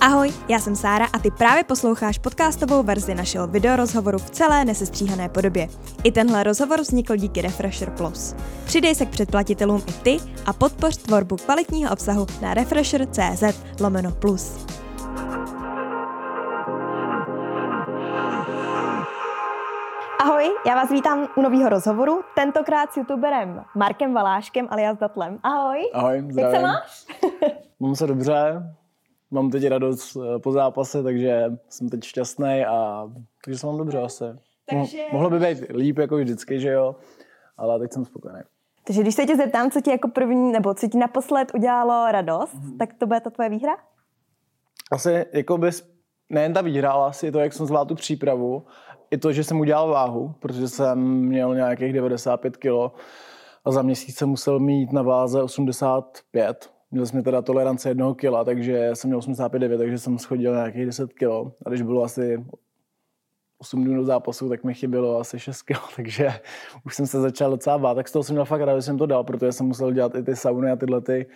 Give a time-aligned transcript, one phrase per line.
[0.00, 5.28] Ahoj, já jsem Sára a ty právě posloucháš podcastovou verzi našeho videorozhovoru v celé nesestříhané
[5.28, 5.68] podobě.
[6.04, 8.34] I tenhle rozhovor vznikl díky Refresher Plus.
[8.64, 10.16] Přidej se k předplatitelům i ty
[10.46, 13.44] a podpoř tvorbu kvalitního obsahu na refresher.cz
[13.80, 14.75] lomeno plus.
[20.66, 25.38] Já vás vítám u nového rozhovoru, tentokrát s youtuberem Markem Valáškem alias Datlem.
[25.42, 25.90] Ahoj.
[25.92, 26.38] Ahoj, zdravím.
[26.38, 27.06] Jak se máš?
[27.80, 28.62] Mám se dobře,
[29.30, 33.08] mám teď radost eh, po zápase, takže jsem teď šťastný a
[33.44, 34.24] takže se mám dobře asi.
[34.70, 36.96] Takže- Mohlo by být líp jako vždycky, že jo,
[37.56, 38.40] ale teď jsem spokojený.
[38.84, 42.56] Takže když se tě zeptám, co ti jako první, nebo co ti naposled udělalo radost,
[42.78, 43.72] tak to bude to tvoje výhra?
[44.92, 45.88] Asi jako bys,
[46.30, 48.66] nejen ta výhra, ale asi to, jak jsem zvládl tu přípravu,
[49.10, 52.94] i to, že jsem udělal váhu, protože jsem měl nějakých 95 kg
[53.64, 56.70] a za měsíc jsem musel mít na váze 85.
[56.90, 61.12] Měl jsem teda tolerance jednoho kila, takže jsem měl 85,9, takže jsem schodil nějakých 10
[61.12, 61.24] kg.
[61.66, 62.44] A když bylo asi
[63.58, 66.32] 8 dnů zápasu, tak mi chybělo asi 6 kg, takže
[66.84, 67.94] už jsem se začal docela bát.
[67.94, 70.14] Tak z toho jsem měl fakt rád, že jsem to dal, protože jsem musel dělat
[70.14, 71.26] i ty sauny a tyhle ty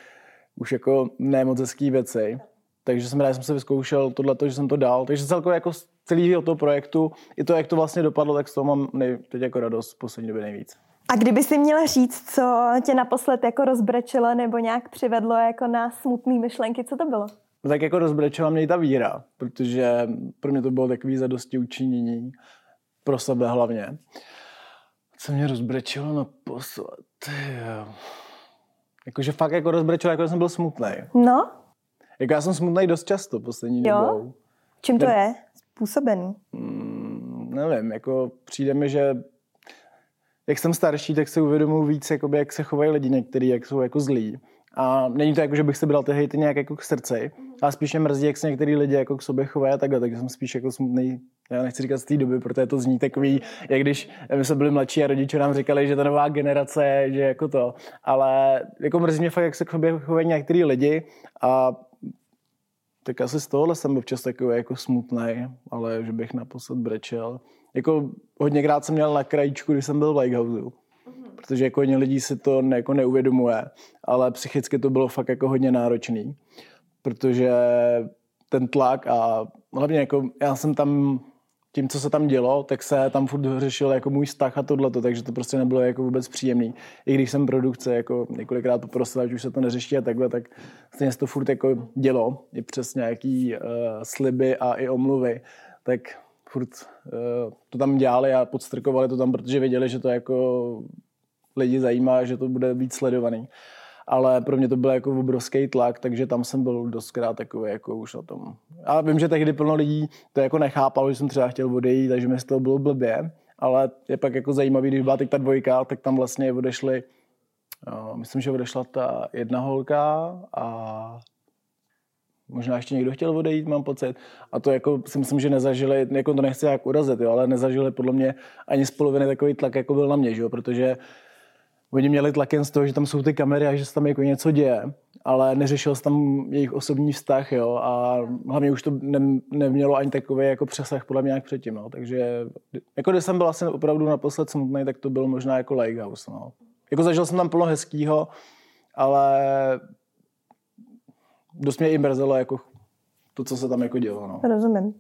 [0.57, 2.41] už jako nemoc hezký věci.
[2.85, 5.07] Takže jsem rád, že jsem se vyzkoušel tohleto, že jsem to dal.
[5.07, 8.55] Takže celkově jako z celého toho projektu, i to, jak to vlastně dopadlo, tak z
[8.55, 10.77] toho mám nej, teď jako radost v poslední době nejvíc.
[11.13, 15.91] A kdyby si měla říct, co tě naposled jako rozbrečelo nebo nějak přivedlo jako na
[15.91, 17.27] smutné myšlenky, co to bylo?
[17.65, 20.09] No tak jako rozbrečela mě i ta víra, protože
[20.41, 22.33] pro mě to bylo takový zadosti učinění
[23.05, 23.99] pro sebe hlavně.
[25.19, 27.31] Co mě rozbrečelo naposled?
[29.07, 30.91] Jakože fakt jako rozbrečelo, jako jsem byl smutný.
[31.15, 31.51] No,
[32.21, 34.01] Jako já jsem smutný dost často poslední Jo?
[34.01, 34.33] dobou.
[34.83, 36.35] čím to Ne- je způsobený?
[36.53, 39.15] Mm, nevím, jako přijde mi, že
[40.47, 43.81] jak jsem starší, tak si uvědomuji víc, jakoby, jak se chovají lidi některý, jak jsou
[43.81, 44.39] jako zlí.
[44.75, 47.31] A není to jako, že bych si bral ty hejty nějak jako k srdci,
[47.63, 50.17] ale spíš mě mrzí, jak se některý lidi jako k sobě chovají a takhle, takže
[50.17, 51.21] jsem spíš jako smutný,
[51.51, 54.71] já nechci říkat z té doby, protože to zní takový, jak když my jsme byli
[54.71, 59.21] mladší a rodiče nám říkali, že ta nová generace že jako to, ale jako mrzí
[59.21, 61.07] mě fakt, jak se k sobě chovají některý lidi
[61.43, 61.73] a
[63.03, 67.41] tak asi z tohohle jsem občas takový jako smutný, ale že bych naposled brečel.
[67.75, 70.77] Jako hodněkrát jsem měl na krajíčku, když jsem byl v Lighthouse,
[71.37, 73.65] protože jako hodně lidí si to ne, jako neuvědomuje,
[74.05, 76.37] ale psychicky to bylo fakt jako hodně náročný,
[77.03, 77.51] protože
[78.49, 81.21] ten tlak a hlavně jako já jsem tam
[81.73, 85.03] tím, co se tam dělo, tak se tam furt řešil jako můj vztah a tohleto,
[85.03, 86.75] takže to prostě nebylo jako vůbec příjemný.
[87.07, 90.49] I když jsem produkce jako několikrát poprosil, ať už se to neřeší a takhle, tak
[90.95, 93.61] stejně se to furt jako dělo, i přes nějaký uh,
[94.03, 95.41] sliby a i omluvy,
[95.83, 96.01] tak
[96.49, 100.83] furt uh, to tam dělali a podstrkovali to tam, protože věděli, že to jako
[101.57, 103.49] lidi zajímá, že to bude víc sledovaný.
[104.13, 107.97] Ale pro mě to byl jako obrovský tlak, takže tam jsem byl dostkrát takový jako
[107.97, 108.55] už na tom.
[108.85, 112.29] A vím, že tehdy plno lidí to jako nechápalo, že jsem třeba chtěl odejít, takže
[112.29, 113.31] mi z toho bylo blbě.
[113.59, 117.03] Ale je pak jako zajímavý, když byla teď ta dvojka, tak tam vlastně odešly,
[117.87, 121.19] uh, myslím, že odešla ta jedna holka a
[122.49, 124.17] možná ještě někdo chtěl odejít, mám pocit.
[124.53, 127.91] A to jako si myslím, že nezažili, jako to nechci jak urazit, jo, ale nezažili
[127.91, 128.35] podle mě
[128.69, 130.97] ani z poloviny takový tlak, jako byl na mě, že jo, protože
[131.93, 134.07] oni měli tlak jen z toho, že tam jsou ty kamery a že se tam
[134.07, 134.83] jako něco děje,
[135.25, 138.19] ale neřešil se tam jejich osobní vztah, jo, a
[138.49, 142.47] hlavně už to ne, nemělo ani takový jako přesah podle mě jak předtím, no, takže
[142.97, 146.53] jako když jsem byl asi opravdu naposled smutný, tak to byl možná jako Lighthouse, no.
[146.91, 148.29] Jako zažil jsem tam plno hezkýho,
[148.95, 149.41] ale
[151.55, 152.61] dost mě i mrzelo jako
[153.35, 154.41] to, co se tam jako dělo, no.
[154.49, 154.95] Rozumím.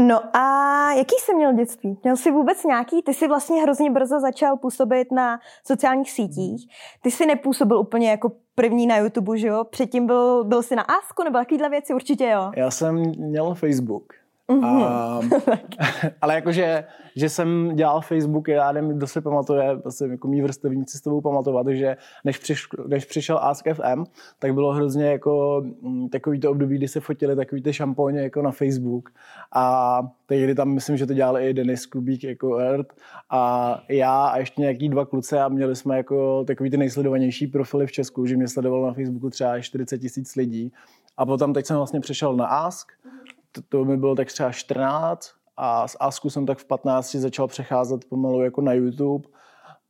[0.00, 1.98] No a jaký jsi měl dětství?
[2.02, 3.02] Měl jsi vůbec nějaký?
[3.02, 6.68] Ty jsi vlastně hrozně brzo začal působit na sociálních sítích.
[7.02, 9.64] Ty jsi nepůsobil úplně jako první na YouTube, že jo?
[9.64, 11.94] Předtím byl, byl jsi na Asku nebo takovýhle věci?
[11.94, 12.50] Určitě jo.
[12.56, 14.19] Já jsem měl Facebook.
[14.50, 14.64] Mhm.
[14.64, 15.20] A,
[16.22, 16.84] ale jakože,
[17.16, 21.20] že jsem dělal Facebook, já nevím, kdo si pamatuje, asi jako mý vrstevníci s tebou
[21.20, 24.04] pamatovat, že než, přiš, než přišel Ask FM,
[24.38, 28.42] tak bylo hrozně jako mm, takový to období, kdy se fotili takový ty šampóně jako
[28.42, 29.10] na Facebook.
[29.54, 32.94] A tehdy tam myslím, že to dělali i Denis Kubík jako Earth
[33.30, 37.86] a já a ještě nějaký dva kluci a měli jsme jako takový ty nejsledovanější profily
[37.86, 40.72] v Česku, že mě sledovalo na Facebooku třeba 40 tisíc lidí.
[41.16, 42.92] A potom teď jsem vlastně přišel na Ask,
[43.52, 47.48] to, to mi bylo tak třeba 14 a z Asku jsem tak v 15 začal
[47.48, 49.28] přecházet pomalu jako na YouTube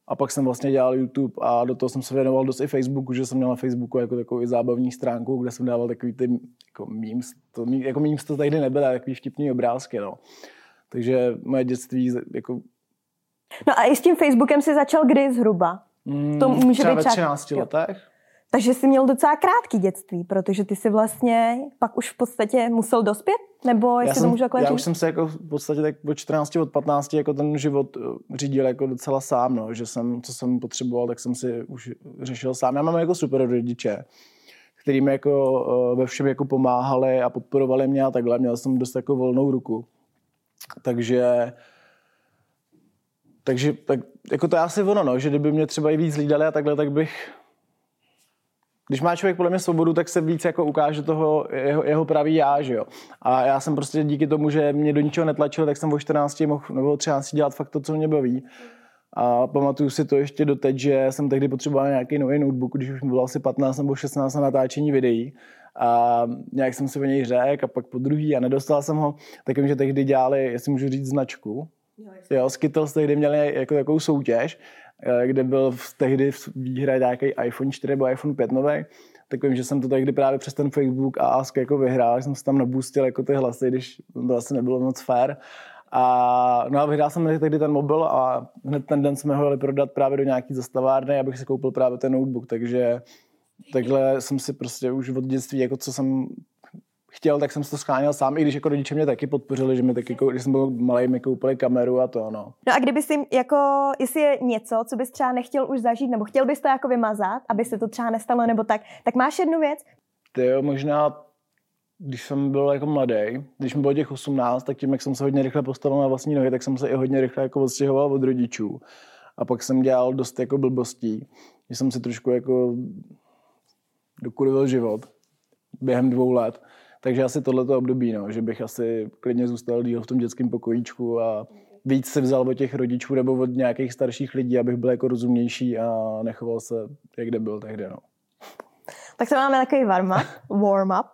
[0.09, 3.13] a pak jsem vlastně dělal YouTube a do toho jsem se věnoval dost i Facebooku,
[3.13, 6.29] že jsem měl na Facebooku jako takovou i zábavní stránku, kde jsem dával takový ty
[6.69, 10.15] jako memes, to, jako memes to tehdy nebyly, takový vtipný obrázky, no.
[10.89, 12.61] Takže moje dětství jako
[13.67, 15.83] No a i s tím Facebookem si začal kdy zhruba?
[16.05, 17.59] Mm, To může třeba být ve třeba- 13 jo.
[17.59, 18.10] letech.
[18.53, 23.03] Takže jsi měl docela krátký dětství, protože ty si vlastně pak už v podstatě musel
[23.03, 23.37] dospět?
[23.65, 25.95] Nebo Já, jestli to jsem, můžu takhle já už jsem se jako v podstatě tak
[26.09, 28.01] od 14, od 15 jako ten život eh,
[28.37, 31.91] řídil jako docela sám, no, že jsem, co jsem potřeboval, tak jsem si už
[32.23, 32.77] řešil sám.
[32.77, 34.05] Já mám jako super rodiče,
[34.83, 38.39] který mi jako eh, ve všem jako pomáhali a podporovali mě a takhle.
[38.39, 39.85] Měl jsem dost jako volnou ruku.
[40.83, 41.53] Takže
[43.45, 44.01] takže tak,
[44.33, 46.77] jako to je asi ono, no, že kdyby mě třeba i víc hlídali a takhle,
[46.77, 47.31] tak bych
[48.91, 52.35] když má člověk podle mě svobodu, tak se víc jako ukáže toho jeho, jeho pravý
[52.35, 52.85] já, že jo.
[53.23, 56.41] A já jsem prostě díky tomu, že mě do ničeho netlačil, tak jsem o 14
[56.41, 58.45] mohl nebo o 13 dělat fakt to, co mě baví.
[59.13, 63.03] A pamatuju si to ještě doteď, že jsem tehdy potřeboval nějaký nový notebook, když už
[63.03, 65.35] mi bylo asi 15 nebo 16 na natáčení videí.
[65.81, 66.23] A
[66.53, 69.15] nějak jsem si o něj řekl a pak po druhý a nedostal jsem ho.
[69.45, 71.69] Tak vím, že tehdy dělali, jestli můžu říct značku,
[72.31, 74.59] Jo, Skittles tehdy měli jako takovou soutěž,
[75.27, 78.85] kde byl v, tehdy v výhra nějaký iPhone 4 nebo iPhone 5 nový.
[79.29, 82.35] Tak vím, že jsem to tehdy právě přes ten Facebook a Ask jako vyhrál, jsem
[82.35, 85.37] si tam nabustil jako ty hlasy, když to asi nebylo moc fair.
[85.93, 89.57] A, no a vyhrál jsem tehdy ten mobil a hned ten den jsme ho jeli
[89.57, 93.03] prodat právě do nějaký zastavárny, abych si koupil právě ten notebook, takže
[93.73, 96.27] takhle jsem si prostě už od dětství, jako co jsem
[97.11, 99.83] chtěl, tak jsem si to scháněl sám, i když jako rodiče mě taky podpořili, že
[99.83, 102.53] mi taky, když jsem byl malý, mi koupili kameru a to, no.
[102.67, 106.25] No a kdyby si jako, jestli je něco, co bys třeba nechtěl už zažít, nebo
[106.25, 109.61] chtěl bys to jako vymazat, aby se to třeba nestalo, nebo tak, tak máš jednu
[109.61, 109.79] věc,
[110.33, 111.25] Ty jo, možná,
[111.99, 115.25] když jsem byl jako mladý, když mi bylo těch 18, tak tím, jak jsem se
[115.25, 118.23] hodně rychle postavil na vlastní nohy, tak jsem se i hodně rychle jako odstěhoval od
[118.23, 118.81] rodičů.
[119.37, 121.27] A pak jsem dělal dost jako blbostí,
[121.71, 122.75] že jsem si trošku jako
[124.23, 125.11] dokurvil život
[125.81, 126.63] během dvou let.
[127.01, 131.21] Takže asi tohleto období, no, že bych asi klidně zůstal díl v tom dětském pokojíčku
[131.21, 131.47] a
[131.85, 135.79] víc si vzal od těch rodičů nebo od nějakých starších lidí, abych byl jako rozumnější
[135.79, 136.75] a nechoval se,
[137.19, 137.89] jak byl tehdy.
[137.89, 137.97] No.
[139.17, 141.07] tak se máme takový warm-up, warm-up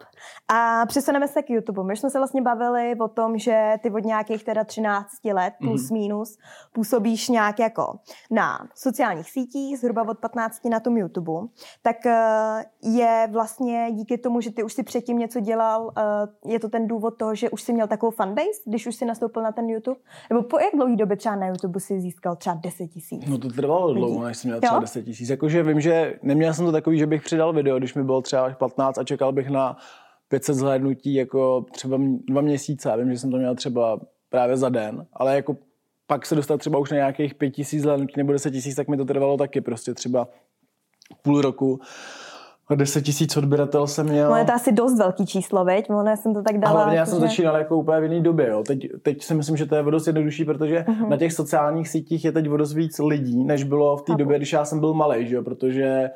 [0.48, 1.82] a přesuneme se k YouTube.
[1.82, 5.90] My jsme se vlastně bavili o tom, že ty od nějakých teda 13 let plus
[5.90, 6.38] minus
[6.72, 7.98] působíš nějak jako
[8.30, 11.48] na sociálních sítích, zhruba od 15 na tom YouTube.
[11.82, 16.60] Tak eh, je vlastně díky tomu, že ty už si předtím něco dělal, eh, je
[16.60, 19.52] to ten důvod toho, že už si měl takovou fanbase, když už si nastoupil na
[19.52, 20.00] ten YouTube?
[20.30, 23.26] Nebo po jak dlouhý době třeba na YouTube si získal třeba 10 tisíc?
[23.26, 24.80] No to trvalo dlouho, než jsem měl třeba Jo?
[24.80, 25.28] 10 tisíc.
[25.28, 28.50] Jakože vím, že neměl jsem to takový, že bych přidal video, když mi bylo třeba
[28.50, 29.76] 15 a čekal bych na
[30.28, 32.96] 500 zhlédnutí jako třeba dva měsíce.
[32.96, 34.00] Vím, že jsem to měl třeba
[34.30, 35.56] právě za den, ale jako
[36.06, 39.04] pak se dostat třeba už na nějakých 5000 zhlédnutí nebo 10 tisíc, tak mi to
[39.04, 40.28] trvalo taky prostě třeba
[41.22, 41.80] půl roku.
[42.68, 44.30] A 10 tisíc odběratel jsem měl.
[44.30, 45.90] No je to asi dost velký číslo, veď?
[45.90, 46.74] Ono já jsem to tak dala.
[46.74, 48.48] hlavně já jsem začínal jako úplně v jiné době.
[48.48, 48.62] Jo.
[48.66, 51.08] Teď, teď si myslím, že to je o dost jednodušší, protože uh-huh.
[51.08, 54.36] na těch sociálních sítích je teď o dost víc lidí, než bylo v té době,
[54.36, 55.42] když já jsem byl malý, že jo?
[55.42, 56.10] protože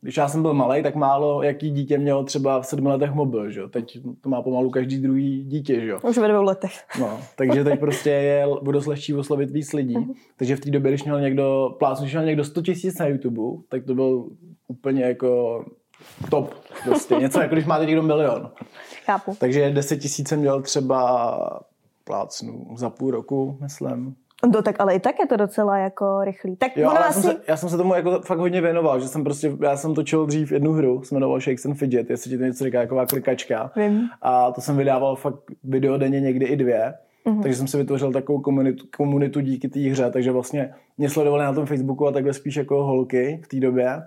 [0.00, 3.50] když já jsem byl malý, tak málo jaký dítě mělo třeba v sedmi letech mobil.
[3.50, 3.68] Že jo?
[3.68, 5.80] Teď to má pomalu každý druhý dítě.
[5.80, 5.98] Že jo?
[6.08, 6.72] Už ve dvou letech.
[7.00, 9.96] No, takže teď prostě je dost lehčí oslovit víc lidí.
[10.36, 13.62] Takže v té době, když měl někdo, plácnu, když měl někdo 100 tisíc na YouTube,
[13.68, 14.28] tak to byl
[14.68, 15.64] úplně jako
[16.30, 16.54] top.
[16.84, 17.14] Prostě.
[17.14, 18.50] Něco jako když máte někdo milion.
[19.04, 19.36] Chápu.
[19.38, 21.60] Takže 10 tisíc jsem měl třeba
[22.04, 24.14] plácnu za půl roku, myslím.
[24.52, 26.56] No tak ale i tak je to docela jako rychlý.
[26.56, 27.20] Tak Jo, ono já, asi...
[27.20, 29.94] jsem se, já jsem se tomu jako fakt hodně věnoval, že jsem prostě, já jsem
[29.94, 33.06] točil dřív jednu hru, se jmenoval Shakes and Fidget, jestli ti to něco říká, jako
[33.08, 33.70] klikačka.
[33.76, 34.08] Vím.
[34.22, 36.94] A to jsem vydával fakt video denně někdy i dvě.
[37.24, 37.38] Mhm.
[37.38, 37.42] Mm-hmm.
[37.42, 41.52] Takže jsem si vytvořil takovou komunitu, komunitu díky té hře, takže vlastně mě sledovali na
[41.52, 44.02] tom Facebooku a takhle spíš jako holky v té době,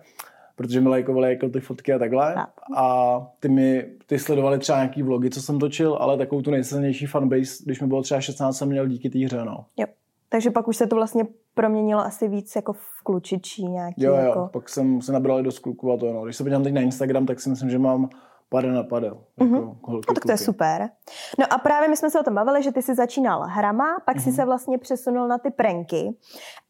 [0.55, 2.33] protože mi lajkovali jako ty fotky a takhle.
[2.33, 2.77] Chápu.
[2.77, 7.05] A ty mi, ty sledovali třeba nějaký vlogy, co jsem točil, ale takovou tu nejsilnější
[7.05, 9.65] fanbase, když mi bylo třeba 16, jsem měl díky té hře, no.
[9.77, 9.85] Jo.
[10.29, 14.03] Takže pak už se to vlastně proměnilo asi víc jako v klučičí nějaký.
[14.03, 14.50] Jo, jo, jako...
[14.53, 16.24] pak jsem se nabral do kluků a to, no.
[16.24, 18.10] Když se podívám teď na Instagram, tak si myslím, že mám
[18.50, 19.07] pade na pade.
[19.07, 19.77] Jako mm-hmm.
[19.84, 20.89] holky, No tak to je super.
[21.39, 24.15] No a právě my jsme se o tom bavili, že ty jsi začínal hrama, pak
[24.15, 24.24] Mhm.
[24.24, 26.17] si se vlastně přesunul na ty pranky.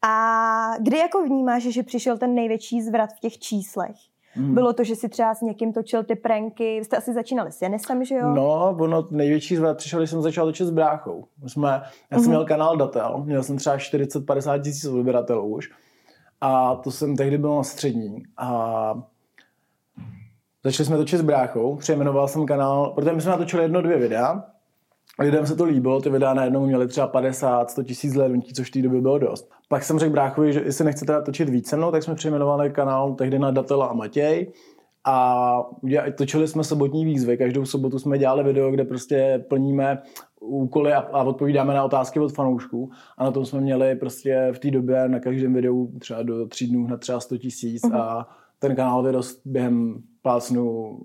[0.08, 3.96] A kdy jako vnímáš, že přišel ten největší zvrat v těch číslech?
[4.36, 4.54] Mhm.
[4.54, 7.62] Bylo to, že si třeba s někým točil ty pranky, vy jste asi začínali s
[7.62, 8.28] Janisem, že jo?
[8.34, 11.24] No, ono největší zvrat přišel, když jsem začal točit s bráchou.
[11.42, 11.68] My jsme,
[12.10, 12.28] já jsem Mhm.
[12.30, 15.70] měl kanál Datel, měl jsem třeba 40-50 tisíc odběratelů už.
[16.40, 18.22] A to jsem tehdy byl na střední.
[18.36, 18.94] A
[20.64, 24.44] začali jsme točit s bráchou, přejmenoval jsem kanál, protože my jsme natočili jedno, dvě videa.
[25.18, 28.70] Lidem se to líbilo, ty videa najednou měly třeba 50, 100 tisíc zhlédnutí, což v
[28.70, 29.50] té době bylo dost.
[29.68, 32.70] Pak jsem řekl bráchovi, že jestli nechce teda točit víc se mnou, tak jsme přejmenovali
[32.70, 34.52] kanál tehdy na Datela a Matěj.
[35.04, 35.62] a
[36.16, 37.36] točili jsme sobotní výzvy.
[37.36, 40.02] Každou sobotu jsme dělali video, kde prostě plníme
[40.40, 42.90] úkoly a, a odpovídáme na otázky od fanoušků.
[43.18, 46.66] A na tom jsme měli prostě v té době na každém videu třeba do tří
[46.66, 47.96] dnů na třeba 100 tisíc uh-huh.
[47.96, 50.98] a ten kanál vyrost během plácnu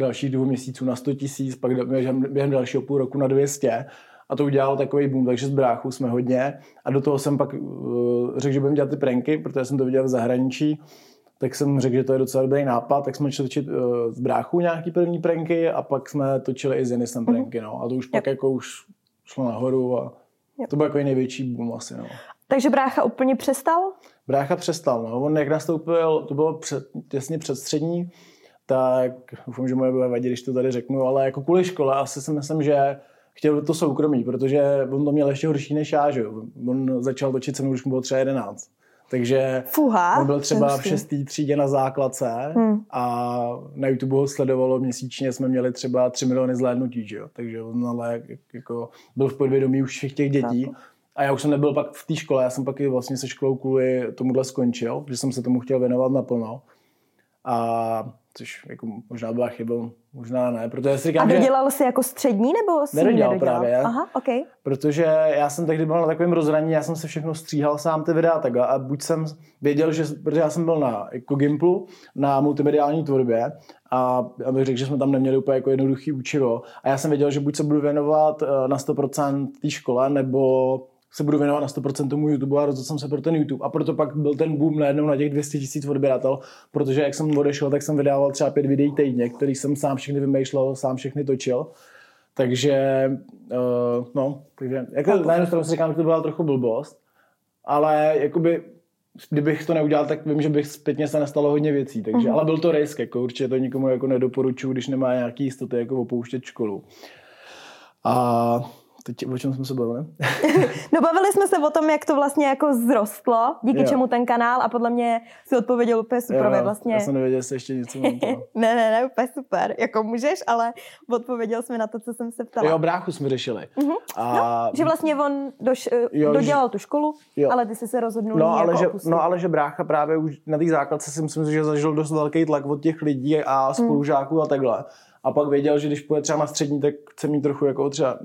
[0.00, 3.86] dalších dvou měsíců na 100 tisíc, pak během, během dalšího půl roku na 200
[4.28, 7.54] a to udělalo takový boom, takže z bráchu jsme hodně a do toho jsem pak
[7.54, 10.80] uh, řekl, že budeme dělat ty pranky, protože jsem to viděl v zahraničí,
[11.38, 13.74] tak jsem řekl, že to je docela dobrý nápad, tak jsme začali točit uh,
[14.10, 17.34] z bráchu nějaký první pranky a pak jsme točili i s Jenisem mhm.
[17.34, 17.82] pranky, no.
[17.82, 18.12] A to už yep.
[18.12, 18.66] pak jako už
[19.24, 20.12] šlo nahoru a
[20.58, 20.70] yep.
[20.70, 22.06] to byl jako největší boom asi, no.
[22.48, 23.92] Takže brácha úplně přestal?
[24.28, 25.20] Brácha přestal, no.
[25.20, 28.10] On jak nastoupil, to bylo před, těsně před střední,
[28.70, 29.12] tak
[29.46, 32.32] doufám, že moje bude vadit, když to tady řeknu, ale jako kvůli škole asi si
[32.32, 32.96] myslím, že
[33.32, 36.24] chtěl to soukromí, protože on to měl ještě horší než já, že
[36.66, 38.70] On začal točit se mnou, když mu bylo třeba 11.
[39.10, 42.80] Takže Fuha, on byl třeba v šestý třídě na základce hmm.
[42.90, 43.36] a
[43.74, 47.28] na YouTube ho sledovalo měsíčně, jsme měli třeba 3 miliony zhlédnutí, že jo?
[47.32, 48.22] takže on ale
[48.54, 50.70] jako byl v podvědomí už všech těch dětí.
[51.16, 53.28] A já už jsem nebyl pak v té škole, já jsem pak i vlastně se
[53.28, 56.62] školou kvůli tomuhle skončil, že jsem se tomu chtěl věnovat naplno.
[57.44, 59.74] A což jako možná byla chyba,
[60.12, 61.76] možná ne, protože si říkám, A dodělal že...
[61.76, 63.60] jsi jako střední nebo jsi nedodělal, nedodělal?
[63.60, 63.76] právě.
[63.76, 64.42] Aha, okay.
[64.62, 65.02] Protože
[65.36, 68.38] já jsem tehdy byl na takovém rozhraní, já jsem se všechno stříhal sám ty videa
[68.38, 69.24] takhle a buď jsem
[69.62, 73.52] věděl, že, protože já jsem byl na jako Gimplu, na multimediální tvorbě
[73.90, 77.30] a abych řekl, že jsme tam neměli úplně jako jednoduchý učivo a já jsem věděl,
[77.30, 80.74] že buď se budu věnovat eh, na 100% té škole, nebo
[81.12, 83.64] se budu věnovat na 100% tomu YouTube a rozhodl jsem se pro ten YouTube.
[83.64, 86.38] A proto pak byl ten boom najednou na těch 200 tisíc odběratel,
[86.70, 90.20] protože jak jsem odešel, tak jsem vydával třeba pět videí týdně, který jsem sám všechny
[90.20, 91.66] vymýšlel, sám všechny točil.
[92.34, 93.10] Takže,
[93.52, 97.00] uh, no, takže, jako na jednu stranu si říkám, že to byla trochu blbost,
[97.64, 98.62] ale jakoby,
[99.30, 102.32] kdybych to neudělal, tak vím, že bych zpětně se nestalo hodně věcí, takže, mm-hmm.
[102.32, 106.00] ale byl to risk, jako určitě to nikomu jako nedoporučuju, když nemá nějaký jistoty, jako
[106.00, 106.84] opouštět školu.
[108.04, 108.70] A
[109.16, 109.98] Teď o čem jsme se bavili?
[110.92, 113.86] no bavili jsme se o tom, jak to vlastně jako zrostlo, díky jo.
[113.88, 116.52] čemu ten kanál a podle mě si odpověděl úplně super.
[116.54, 116.94] Jo, vlastně.
[116.94, 118.12] Já jsem nevěděl, jestli ještě něco mám
[118.54, 119.74] Ne, ne, ne, úplně super.
[119.78, 120.72] Jako můžeš, ale
[121.10, 122.70] odpověděl jsme na to, co jsem se ptala.
[122.70, 123.68] Jo, bráchu jsme řešili.
[123.76, 123.96] Uh-huh.
[124.16, 124.34] A...
[124.34, 126.70] No, že vlastně on doš, jo, dodělal že...
[126.70, 127.50] tu školu, jo.
[127.52, 130.36] ale ty jsi se rozhodnul no, ale jako že, No ale že brácha právě už
[130.46, 133.74] na té základce si myslím, že zažil dost velký tlak od těch lidí a hmm.
[133.74, 134.42] spolužáků hmm.
[134.42, 134.84] a takhle
[135.22, 138.18] a pak věděl, že když půjde třeba na střední, tak chce mít trochu jako třeba,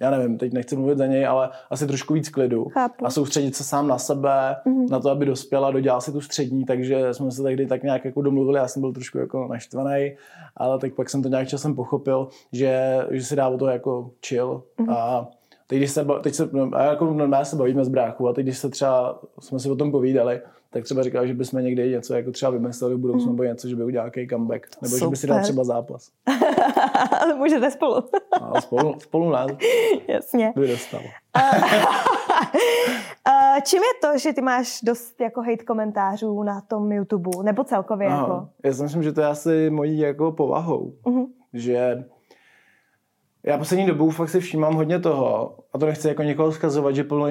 [0.00, 3.06] já nevím, teď nechci mluvit za něj, ale asi trošku víc klidu Chápu.
[3.06, 4.90] a soustředit se sám na sebe, mm-hmm.
[4.90, 8.22] na to, aby dospěla, dodělal si tu střední, takže jsme se tehdy tak nějak jako
[8.22, 10.16] domluvili, já jsem byl trošku jako naštvaný,
[10.56, 14.10] ale tak pak jsem to nějak časem pochopil, že, že si dá o to jako
[14.26, 14.92] chill mm-hmm.
[14.92, 15.28] a
[15.66, 18.58] teď, když se, teď se, a jako normálně se bavíme z bráchu a teď, když
[18.58, 20.40] se třeba, jsme si o tom povídali,
[20.70, 23.36] tak třeba říkal, že bychom někdy něco jako třeba vymysleli v budoucnu, mm.
[23.36, 25.06] nebo něco, že by udělal nějaký comeback, nebo Super.
[25.06, 26.10] že by si dal třeba zápas.
[27.20, 27.94] Ale můžete spolu.
[28.40, 29.46] no, spolu, spolu ne.
[30.08, 30.52] Jasně.
[30.56, 31.00] By dostal.
[33.64, 38.08] Čím je to, že ty máš dost jako hate komentářů na tom YouTube, nebo celkově
[38.08, 38.20] Aha.
[38.20, 38.48] jako?
[38.64, 41.26] Já si myslím, že to je asi mojí jako povahou, uh-huh.
[41.52, 42.04] že
[43.42, 47.04] já poslední dobou fakt si všímám hodně toho, a to nechci jako někoho zkazovat, že
[47.04, 47.26] plno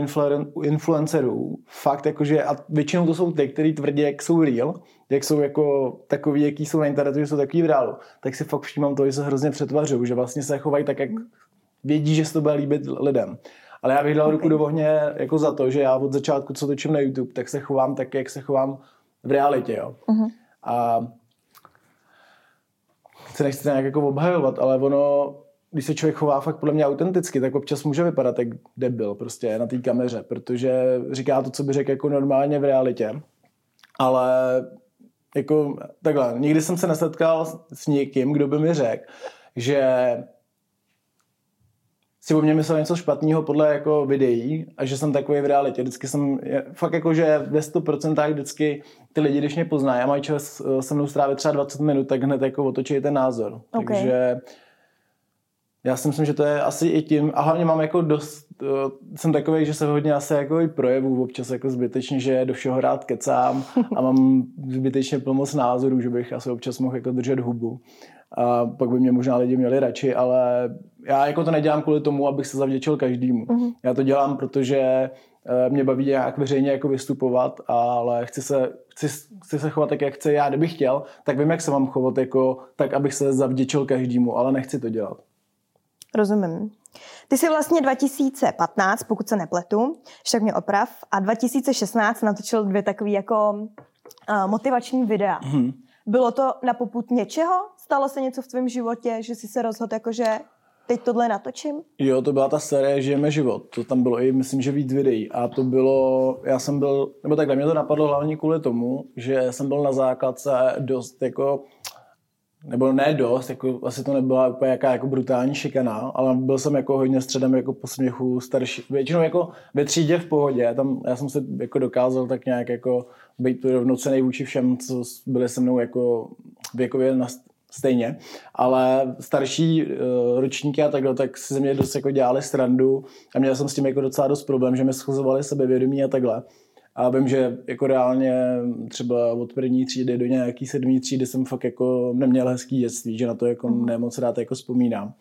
[0.63, 4.73] influencerů, fakt jakože, a většinou to jsou ty, kteří tvrdí, jak jsou real,
[5.09, 8.43] jak jsou jako takový, jaký jsou na internetu, že jsou takový v reálu, tak si
[8.43, 11.09] fakt všímám to, že se hrozně přetvařují, že vlastně se chovají tak, jak
[11.83, 13.37] vědí, že se to bude líbit lidem.
[13.81, 14.37] Ale já bych dal okay.
[14.37, 17.49] ruku do ohně jako za to, že já od začátku, co točím na YouTube, tak
[17.49, 18.77] se chovám tak, jak se chovám
[19.23, 19.95] v realitě, jo.
[20.07, 20.27] Uh-huh.
[20.63, 21.07] A
[23.35, 25.35] se nechci nějak jako obhajovat, ale ono,
[25.71, 28.47] když se člověk chová fakt podle mě autenticky, tak občas může vypadat jak
[28.77, 33.21] debil prostě na té kameře, protože říká to, co by řekl jako normálně v realitě.
[33.99, 34.31] Ale
[35.35, 39.03] jako takhle, nikdy jsem se nesetkal s někým, kdo by mi řekl,
[39.55, 39.83] že
[42.21, 45.81] si o mě myslel něco špatného podle jako videí a že jsem takový v realitě.
[45.81, 46.39] Vždycky jsem,
[46.73, 48.83] fakt jako, že ve 100% vždycky
[49.13, 52.07] ty lidi, když mě poznají a mají čas eh, se mnou strávit třeba 20 minut,
[52.07, 53.61] tak hned jako otočí ten názor.
[53.71, 53.85] Okay.
[53.85, 54.37] Takže
[55.87, 58.67] já si myslím, že to je asi i tím, a hlavně mám jako dost, uh,
[59.15, 62.81] jsem takový, že se hodně asi jako i projevu občas jako zbytečně, že do všeho
[62.81, 63.63] rád kecám
[63.95, 67.79] a mám zbytečně plnost názorů, že bych asi občas mohl jako držet hubu.
[68.37, 70.69] A pak by mě možná lidi měli radši, ale
[71.07, 73.45] já jako to nedělám kvůli tomu, abych se zavděčil každému.
[73.45, 73.73] Uh-huh.
[73.83, 75.09] Já to dělám, protože
[75.67, 79.07] uh, mě baví nějak veřejně jako vystupovat, ale chci se, chci,
[79.43, 80.49] chci se chovat tak, jak chci já.
[80.49, 84.51] Kdybych chtěl, tak vím, jak se mám chovat jako tak, abych se zavděčil každému, ale
[84.51, 85.17] nechci to dělat.
[86.17, 86.71] Rozumím.
[87.27, 93.09] Ty jsi vlastně 2015, pokud se nepletu, však mě oprav, a 2016 natočil dvě takové
[93.09, 95.39] jako uh, motivační videa.
[95.39, 95.73] Mm-hmm.
[96.05, 97.53] Bylo to na poput něčeho?
[97.77, 100.39] Stalo se něco v tvém životě, že jsi se rozhodl jako, že
[100.87, 101.81] teď tohle natočím?
[101.99, 103.69] Jo, to byla ta série Žijeme život.
[103.75, 105.31] To tam bylo i, myslím, že víc videí.
[105.31, 109.47] A to bylo, já jsem byl, nebo takhle, mě to napadlo hlavně kvůli tomu, že
[109.51, 111.63] jsem byl na základce dost jako
[112.67, 116.75] nebo ne dost, jako asi to nebyla úplně jaká jako brutální šikana, ale byl jsem
[116.75, 121.29] jako hodně středem jako posměchu starší, většinou jako ve třídě v pohodě, tam já jsem
[121.29, 123.05] se jako dokázal tak nějak jako
[123.39, 126.29] být rovnocený vůči všem, co byli se mnou jako
[126.73, 127.27] věkově na,
[127.71, 128.17] stejně,
[128.55, 129.91] ale starší uh,
[130.39, 133.05] ročníky a takhle, tak si ze mě dost jako dělali srandu
[133.35, 136.43] a měl jsem s tím jako docela dost problém, že mi schozovali sebevědomí a takhle.
[136.97, 138.33] A vím, že jako reálně
[138.89, 143.27] třeba od první třídy do nějaký sedmý třídy jsem fakt jako neměl hezký dětství, že
[143.27, 143.85] na to jako mm.
[143.85, 145.13] nemoc rád jako vzpomínám.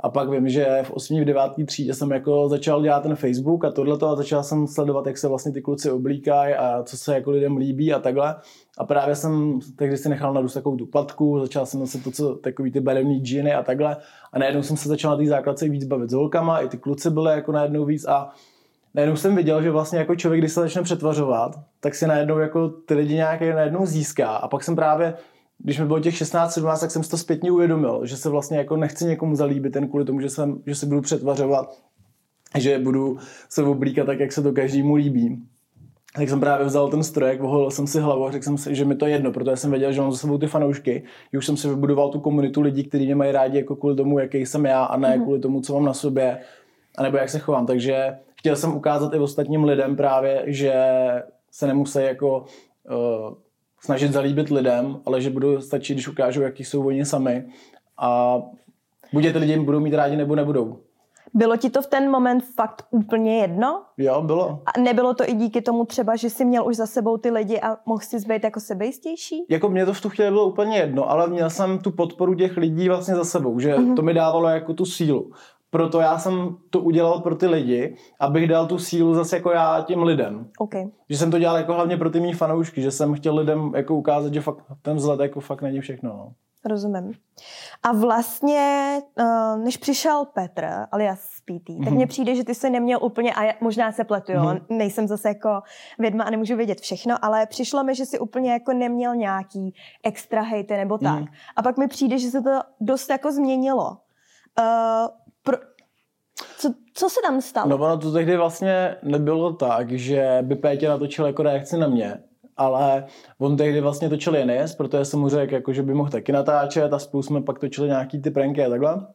[0.00, 1.20] A pak vím, že v 8.
[1.20, 1.42] v 9.
[1.66, 5.28] třídě jsem jako začal dělat ten Facebook a tohleto a začal jsem sledovat, jak se
[5.28, 8.36] vlastně ty kluci oblíkají a co se jako lidem líbí a takhle.
[8.78, 12.34] A právě jsem tehdy si nechal narůst takovou tu platku, začal jsem nosit to, co,
[12.34, 13.96] takový ty barevný džiny a takhle.
[14.32, 17.10] A najednou jsem se začal na té základce víc bavit s holkama, i ty kluci
[17.10, 18.30] byly jako najednou víc a
[18.94, 22.68] najednou jsem viděl, že vlastně jako člověk, když se začne přetvařovat, tak si najednou jako
[22.68, 24.28] ty lidi nějak najednou získá.
[24.28, 25.14] A pak jsem právě,
[25.58, 28.76] když mi bylo těch 16-17, tak jsem si to zpětně uvědomil, že se vlastně jako
[28.76, 31.78] nechci někomu zalíbit ten kvůli tomu, že, jsem, že se budu přetvařovat,
[32.58, 35.42] že budu se oblíkat tak, jak se to každému líbí.
[36.16, 38.84] Tak jsem právě vzal ten strojek, voholil jsem si hlavu a řekl jsem si, že
[38.84, 41.04] mi to jedno, protože jsem věděl, že mám za sebou ty fanoušky.
[41.38, 44.46] Už jsem si vybudoval tu komunitu lidí, kteří mě mají rádi jako kvůli tomu, jaký
[44.46, 45.22] jsem já a ne mm-hmm.
[45.22, 46.38] kvůli tomu, co mám na sobě,
[46.98, 47.66] anebo jak se chovám.
[47.66, 50.74] Takže chtěl jsem ukázat i ostatním lidem právě, že
[51.50, 52.44] se nemusí jako
[52.90, 53.34] uh,
[53.80, 57.44] snažit zalíbit lidem, ale že budou stačit, když ukážou, jaký jsou oni sami
[57.98, 58.38] a
[59.12, 60.78] buď ty lidi budou mít rádi nebo nebudou.
[61.34, 63.82] Bylo ti to v ten moment fakt úplně jedno?
[63.98, 64.62] Jo, bylo.
[64.66, 67.60] A nebylo to i díky tomu třeba, že jsi měl už za sebou ty lidi
[67.60, 69.44] a mohl si být jako sebejistější?
[69.48, 72.56] Jako mě to v tu chvíli bylo úplně jedno, ale měl jsem tu podporu těch
[72.56, 73.96] lidí vlastně za sebou, že mm-hmm.
[73.96, 75.32] to mi dávalo jako tu sílu
[75.74, 79.84] proto já jsem to udělal pro ty lidi, abych dal tu sílu zase jako já
[79.86, 80.46] těm lidem.
[80.58, 80.84] Okay.
[81.10, 83.94] Že jsem to dělal jako hlavně pro ty mý fanoušky, že jsem chtěl lidem jako
[83.94, 86.08] ukázat, že fakt ten vzhled jako fakt není všechno.
[86.08, 86.32] No.
[86.64, 87.12] Rozumím.
[87.82, 92.08] A vlastně, eh, než přišel Petr, alias PT, tak mně mhm.
[92.08, 94.60] přijde, že ty se neměl úplně, a možná se pletu, jo, mm-hmm.
[94.68, 95.62] nejsem zase jako
[95.98, 100.42] vědma a nemůžu vědět všechno, ale přišlo mi, že si úplně jako neměl nějaký extra
[100.42, 101.20] hejty nebo tak.
[101.20, 101.28] Mm-hmm.
[101.56, 103.96] A pak mi přijde, že se to dost jako změnilo.
[104.58, 105.23] Uh.
[106.58, 107.68] Co, co se tam stalo?
[107.68, 112.18] No ono to tehdy vlastně nebylo tak, že by Pétě natočil jako reakci na mě,
[112.56, 113.04] ale
[113.38, 116.92] on tehdy vlastně točil Jenis, protože jsem mu řekl, jako, že by mohl taky natáčet
[116.92, 119.06] a spolu jsme pak točili nějaký ty pranky a takhle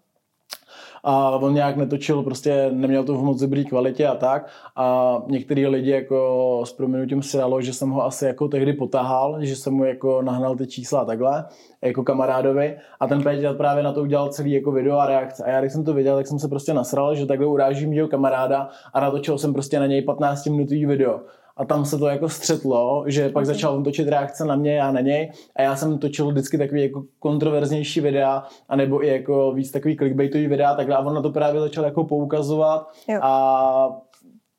[1.03, 4.47] a on nějak netočil, prostě neměl to v moc dobrý kvalitě a tak.
[4.75, 9.37] A některý lidi jako s proměnutím si dalo, že jsem ho asi jako tehdy potahal,
[9.41, 11.45] že jsem mu jako nahnal ty čísla a takhle,
[11.81, 12.77] jako kamarádovi.
[12.99, 15.43] A ten Péťa právě na to udělal celý jako video a reakce.
[15.43, 18.07] A já když jsem to viděl, tak jsem se prostě nasral, že takhle urážím jeho
[18.07, 21.19] kamaráda a natočil jsem prostě na něj 15 minutový video
[21.59, 24.91] a tam se to jako střetlo, že pak začal on točit reakce na mě, já
[24.91, 25.31] na něj.
[25.55, 30.47] A já jsem točil vždycky takový jako kontroverznější videa, anebo i jako víc takový clickbaitový
[30.47, 30.95] videa, takhle.
[30.95, 32.87] A on na to právě začal jako poukazovat.
[33.07, 33.19] Jo.
[33.21, 33.89] a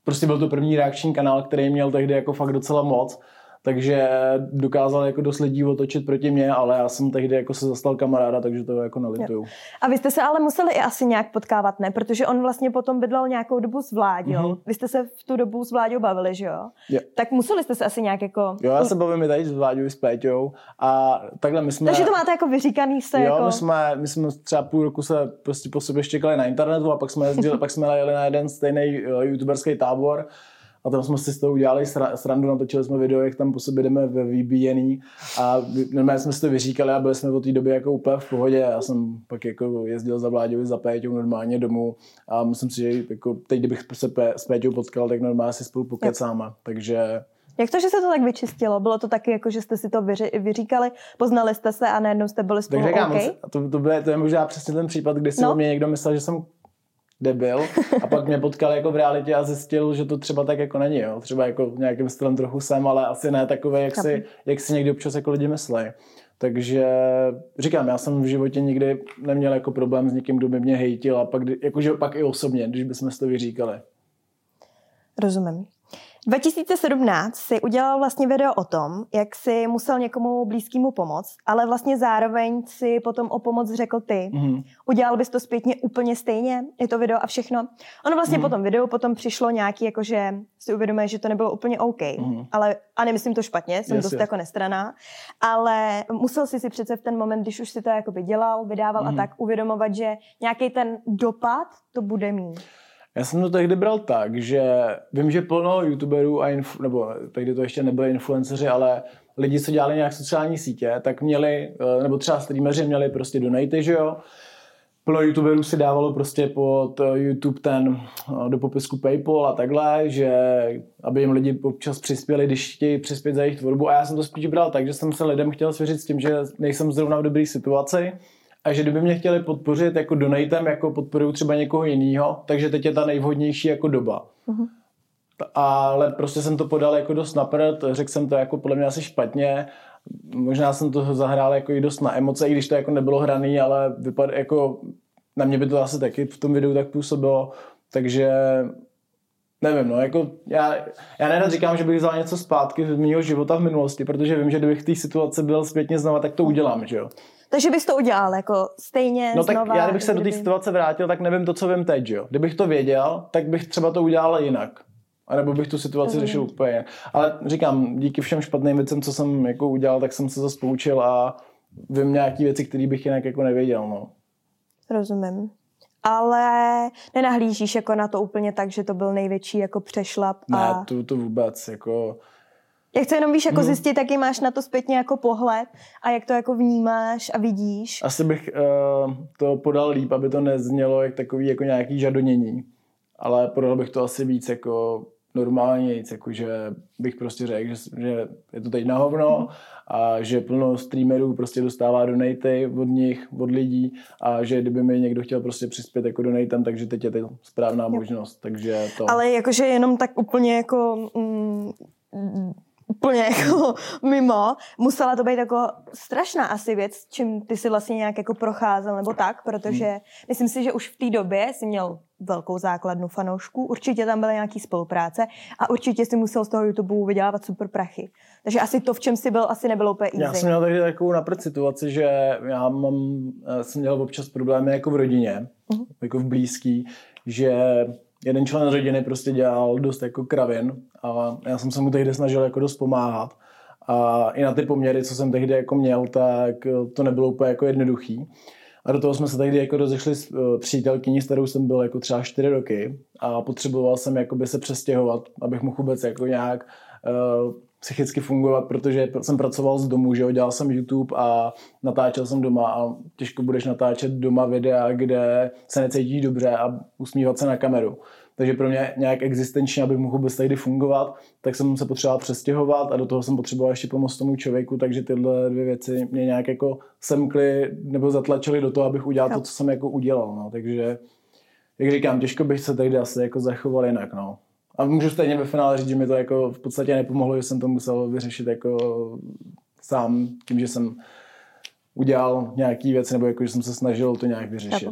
[0.05, 3.21] prostě byl to první reakční kanál, který měl tehdy jako fakt docela moc
[3.63, 4.09] takže
[4.53, 8.41] dokázal jako dost lidí otočit proti mě, ale já jsem tehdy jako se zastal kamaráda,
[8.41, 9.45] takže to jako nelituju.
[9.81, 11.91] A vy jste se ale museli i asi nějak potkávat, ne?
[11.91, 14.33] Protože on vlastně potom bydlel nějakou dobu s Vláďou.
[14.33, 14.59] Mm-hmm.
[14.67, 16.69] Vy jste se v tu dobu s Vláďou bavili, že jo?
[16.89, 17.05] Yeah.
[17.15, 18.57] Tak museli jste se asi nějak jako...
[18.63, 21.87] Jo, já se bavím i tady s Vláďou s Péťou a takhle my jsme...
[21.87, 23.47] Takže to máte jako vyříkaný se jo, jako...
[23.47, 26.99] my jsme, my jsme třeba půl roku se prostě po sobě štěkali na internetu a
[26.99, 30.29] pak jsme jezdili, pak jsme jeli na jeden stejný uh, youtuberský tábor
[30.85, 33.83] a tam jsme si z toho udělali srandu, natočili jsme video, jak tam po sobě
[33.83, 35.01] jdeme ve vybíjený
[35.41, 35.63] a
[35.93, 38.57] normálně jsme si to vyříkali a byli jsme od té doby jako úplně v pohodě.
[38.57, 41.97] Já jsem pak jako jezdil za Vláďovi za Péťou normálně domů
[42.29, 45.85] a myslím si, že jako teď, kdybych se s Péťou potkal, tak normálně si spolu
[45.85, 46.45] pokecáme.
[46.63, 47.25] Takže
[47.59, 48.81] jak to, že se to tak vyčistilo?
[48.81, 52.29] Bylo to taky jako, že jste si to vyři, vyříkali, poznali jste se a najednou
[52.29, 53.31] jste byli spolu tak říkám, okay?
[53.51, 55.53] to, to, bude, to je možná přesně ten případ, kdy si no.
[55.53, 56.45] o mě někdo myslel, že jsem
[57.21, 57.61] debil
[58.03, 60.99] a pak mě potkal jako v realitě a zjistil, že to třeba tak jako není,
[60.99, 61.21] jo.
[61.21, 64.91] Třeba jako nějakým stylem trochu jsem, ale asi ne takové, jak si, jak si někdy
[64.91, 65.83] občas jako lidi myslí.
[66.39, 66.87] Takže
[67.59, 71.19] říkám, já jsem v životě nikdy neměl jako problém s někým, kdo by mě hejtil
[71.19, 73.81] a pak, jakože pak i osobně, když bychom si to vyříkali.
[75.23, 75.67] Rozumím.
[76.27, 81.99] 2017 si udělal vlastně video o tom, jak si musel někomu blízkému pomoct, ale vlastně
[81.99, 84.31] zároveň si potom o pomoc řekl ty.
[84.35, 84.65] Mm-hmm.
[84.87, 87.69] Udělal bys to zpětně úplně stejně, je to video a všechno.
[88.07, 88.43] Ono vlastně mm-hmm.
[88.43, 92.47] po tom videu potom přišlo nějaký, jakože si uvědomuje, že to nebylo úplně OK, mm-hmm.
[92.53, 94.21] ale a nemyslím to špatně, jsem yes, dost yes.
[94.21, 94.95] jako nestraná,
[95.41, 99.03] ale musel si si přece v ten moment, když už si to jakoby dělal, vydával
[99.03, 99.09] mm-hmm.
[99.09, 99.17] a mhm.
[99.17, 102.61] tak, uvědomovat, že nějaký ten dopad to bude mít.
[103.17, 104.63] Já jsem to tehdy bral tak, že
[105.13, 109.03] vím, že plno youtuberů, a inf- nebo tehdy to ještě nebyli influenceři, ale
[109.37, 113.83] lidi, co dělali nějak sociální sítě, tak měli, eh, nebo třeba streameři měli prostě donaty,
[113.83, 114.17] že jo.
[115.05, 120.09] Plno youtuberů si dávalo prostě pod eh, YouTube ten eh, do popisku Paypal a takhle,
[120.09, 120.33] že
[121.03, 123.89] aby jim lidi občas přispěli, když chtějí přispět za jejich tvorbu.
[123.89, 126.21] A já jsem to spíš bral tak, že jsem se lidem chtěl svěřit s tím,
[126.21, 128.13] že nejsem zrovna v dobré situaci,
[128.65, 132.85] a že kdyby mě chtěli podpořit jako donatem, jako podporují třeba někoho jiného, takže teď
[132.85, 134.27] je ta nejvhodnější jako doba.
[134.49, 134.69] Uh-huh.
[135.55, 139.03] Ale prostě jsem to podal jako dost napřed, řekl jsem to jako podle mě asi
[139.03, 139.67] špatně,
[140.35, 143.61] možná jsem to zahrál jako i dost na emoce, i když to jako nebylo hraný,
[143.61, 144.81] ale vypad, jako
[145.37, 147.53] na mě by to asi taky v tom videu tak působilo,
[147.93, 148.33] takže
[149.63, 150.75] nevím, no, jako já,
[151.19, 154.51] já nerad říkám, že bych vzal něco zpátky z mého života v minulosti, protože vím,
[154.51, 157.09] že kdybych v té situaci byl zpětně znova, tak to udělám, že jo.
[157.51, 160.31] Takže bys to udělal jako stejně No tak znova, já kdybych se kdyby...
[160.31, 162.27] do té situace vrátil, tak nevím to, co vím teď, jo.
[162.31, 164.81] Kdybych to věděl, tak bych třeba to udělal jinak.
[165.29, 166.21] A nebo bych tu situaci mm.
[166.21, 166.85] řešil úplně.
[167.13, 171.01] Ale říkám, díky všem špatným věcem, co jsem jako udělal, tak jsem se zase poučil
[171.01, 171.37] a
[171.91, 173.89] vím nějaké věci, které bych jinak jako nevěděl.
[173.89, 174.11] No.
[174.91, 175.51] Rozumím.
[176.03, 180.37] Ale nenahlížíš jako na to úplně tak, že to byl největší jako přešlap.
[180.53, 180.79] A...
[180.79, 181.69] Ne, to, to vůbec.
[181.69, 182.19] Jako
[182.97, 183.67] já chci jenom víš, jako hmm.
[183.67, 185.69] zjistit, jaký máš na to zpětně jako pohled
[186.03, 188.01] a jak to jako vnímáš a vidíš.
[188.03, 188.51] Asi bych
[189.07, 192.65] uh, to podal líp, aby to neznělo jak takový jako nějaký žadonění.
[193.19, 196.49] Ale podal bych to asi víc jako normálně, jako že
[196.99, 199.49] bych prostě řekl, že, že je to teď na hovno
[199.89, 205.01] a že plno streamerů prostě dostává donaty od nich, od lidí a že kdyby mi
[205.01, 207.91] někdo chtěl prostě přispět jako donatem, takže teď je to správná jo.
[207.91, 208.37] možnost.
[208.37, 209.11] Takže to...
[209.11, 211.73] Ale jakože jenom tak úplně jako mm,
[213.01, 214.57] úplně jako mimo.
[214.79, 219.15] Musela to být jako strašná asi věc, čím ty si vlastně nějak jako procházel nebo
[219.15, 220.01] tak, protože hmm.
[220.29, 224.33] myslím si, že už v té době si měl velkou základnu fanoušků, určitě tam byly
[224.33, 225.27] nějaký spolupráce
[225.59, 228.11] a určitě si musel z toho YouTube vydělávat super prachy.
[228.43, 230.23] Takže asi to, v čem si byl, asi nebylo úplně easy.
[230.23, 232.95] Já jsem měl tady takovou napřed situaci, že já mám,
[233.63, 235.87] jsem měl občas problémy jako v rodině, uh-huh.
[236.03, 236.87] jako v blízký,
[237.27, 237.53] že
[238.25, 242.43] jeden člen rodiny prostě dělal dost jako kravin a já jsem se mu tehdy snažil
[242.43, 243.37] jako dost pomáhat.
[243.87, 246.55] A i na ty poměry, co jsem tehdy jako měl, tak
[246.97, 248.29] to nebylo úplně jako jednoduchý.
[248.85, 251.83] A do toho jsme se tehdy jako rozešli s uh, přítelkyní, s kterou jsem byl
[251.83, 256.67] jako třeba čtyři roky a potřeboval jsem jakoby se přestěhovat, abych mohl vůbec jako nějak
[257.47, 262.27] uh, psychicky fungovat, protože jsem pracoval z domu, že jo, dělal jsem YouTube a natáčel
[262.27, 267.47] jsem doma a těžko budeš natáčet doma videa, kde se necítíš dobře a usmívat se
[267.47, 267.99] na kameru.
[268.37, 272.93] Takže pro mě nějak existenčně, abych mohl vůbec tady fungovat, tak jsem se potřeboval přestěhovat
[272.93, 276.49] a do toho jsem potřeboval ještě pomoct tomu člověku, takže tyhle dvě věci mě nějak
[276.49, 280.37] jako semkly nebo zatlačily do toho, abych udělal to, co jsem jako udělal.
[280.37, 280.51] No.
[280.53, 280.99] Takže,
[281.79, 284.13] jak říkám, těžko bych se tady asi jako zachoval jinak.
[284.13, 284.39] No.
[284.81, 287.61] A můžu stejně ve finále říct, že mi to jako v podstatě nepomohlo, že jsem
[287.61, 289.19] to musel vyřešit jako
[289.83, 290.97] sám tím, že jsem
[291.95, 294.89] udělal nějaký věc nebo jako, že jsem se snažil to nějak vyřešit.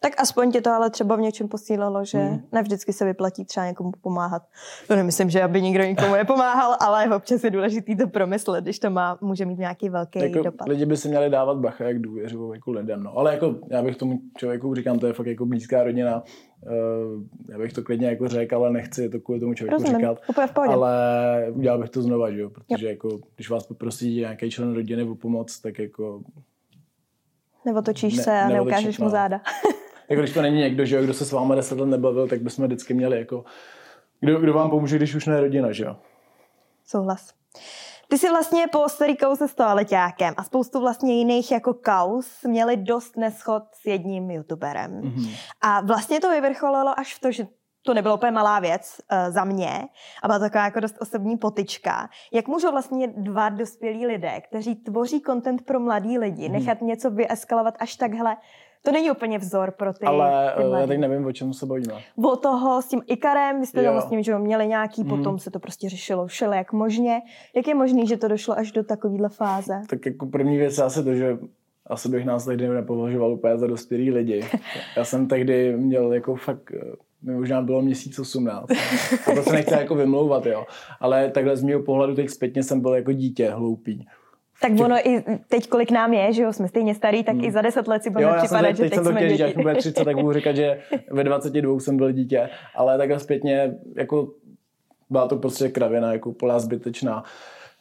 [0.00, 2.40] Tak aspoň tě to ale třeba v něčem posílalo, že hmm.
[2.52, 4.42] ne vždycky se vyplatí třeba někomu pomáhat.
[4.88, 8.90] To nemyslím, že aby nikdo nikomu nepomáhal, ale občas je důležitý to promyslet, když to
[8.90, 10.68] má, může mít nějaký velký jako dopad.
[10.68, 13.02] Lidi by si měli dávat bacha, jak důvěřují jako lidem.
[13.02, 13.18] No.
[13.18, 16.22] Ale jako já bych tomu člověku říkám, to je fakt jako blízká rodina.
[16.62, 20.18] Uh, já bych to klidně jako řekl, ale nechci to kvůli tomu člověku Rozumím, říkat.
[20.56, 22.50] Ale udělal bych to znova, že jo?
[22.50, 22.90] protože jo.
[22.90, 26.22] jako, když vás poprosí nějaký člen rodiny o pomoc, tak jako
[27.64, 29.10] Neotočíš ne, se a neukážeš mu no.
[29.10, 29.40] záda.
[30.08, 32.42] Jako když to není někdo, že jo, kdo se s váma deset let nebavil, tak
[32.42, 33.44] bychom vždycky měli jako,
[34.20, 35.96] kdo, kdo vám pomůže, když už ne rodina, že jo.
[36.86, 37.32] Souhlas.
[38.10, 42.76] Ty jsi vlastně po starý kauze s toaleťákem a spoustu vlastně jiných jako kaus měli
[42.76, 45.00] dost neschod s jedním youtuberem.
[45.00, 45.38] Mm-hmm.
[45.60, 47.46] A vlastně to vyvrcholilo až v to, že
[47.82, 49.88] to nebylo úplně malá věc uh, za mě
[50.22, 52.08] a byla taková jako dost osobní potyčka.
[52.32, 56.52] Jak můžou vlastně dva dospělí lidé, kteří tvoří content pro mladý lidi, mm.
[56.52, 58.36] nechat něco vyeskalovat až takhle
[58.82, 60.06] to není úplně vzor pro ty.
[60.06, 61.94] Ale ty já teď nevím, o čem se bavíme.
[62.24, 65.08] O toho s tím Ikarem, vy jste tam s ním, že měli nějaký, mm.
[65.08, 67.20] potom se to prostě řešilo všele jak možně.
[67.56, 69.82] Jak je možný, že to došlo až do takovéhle fáze?
[69.88, 71.38] Tak jako první věc je asi to, že
[71.86, 74.44] asi bych nás tehdy nepovažoval úplně za dospělý lidi.
[74.96, 76.72] Já jsem tehdy měl jako fakt
[77.22, 78.70] mi možná bylo měsíc 18.
[79.26, 80.64] A to se nechci jako vymlouvat, jo.
[81.00, 84.06] Ale takhle z mého pohledu teď zpětně jsem byl jako dítě hloupý.
[84.60, 87.44] Tak ono i teď, kolik nám je, že jo, jsme stejně starý, tak hmm.
[87.44, 89.54] i za deset let si budeme připadat, že teď, jsem to jsme děti.
[89.64, 92.48] Teď 30, tak budu říkat, že ve 22 jsem byl dítě.
[92.74, 94.28] Ale takhle zpětně, jako
[95.10, 97.24] byla to prostě kravina, jako polá zbytečná.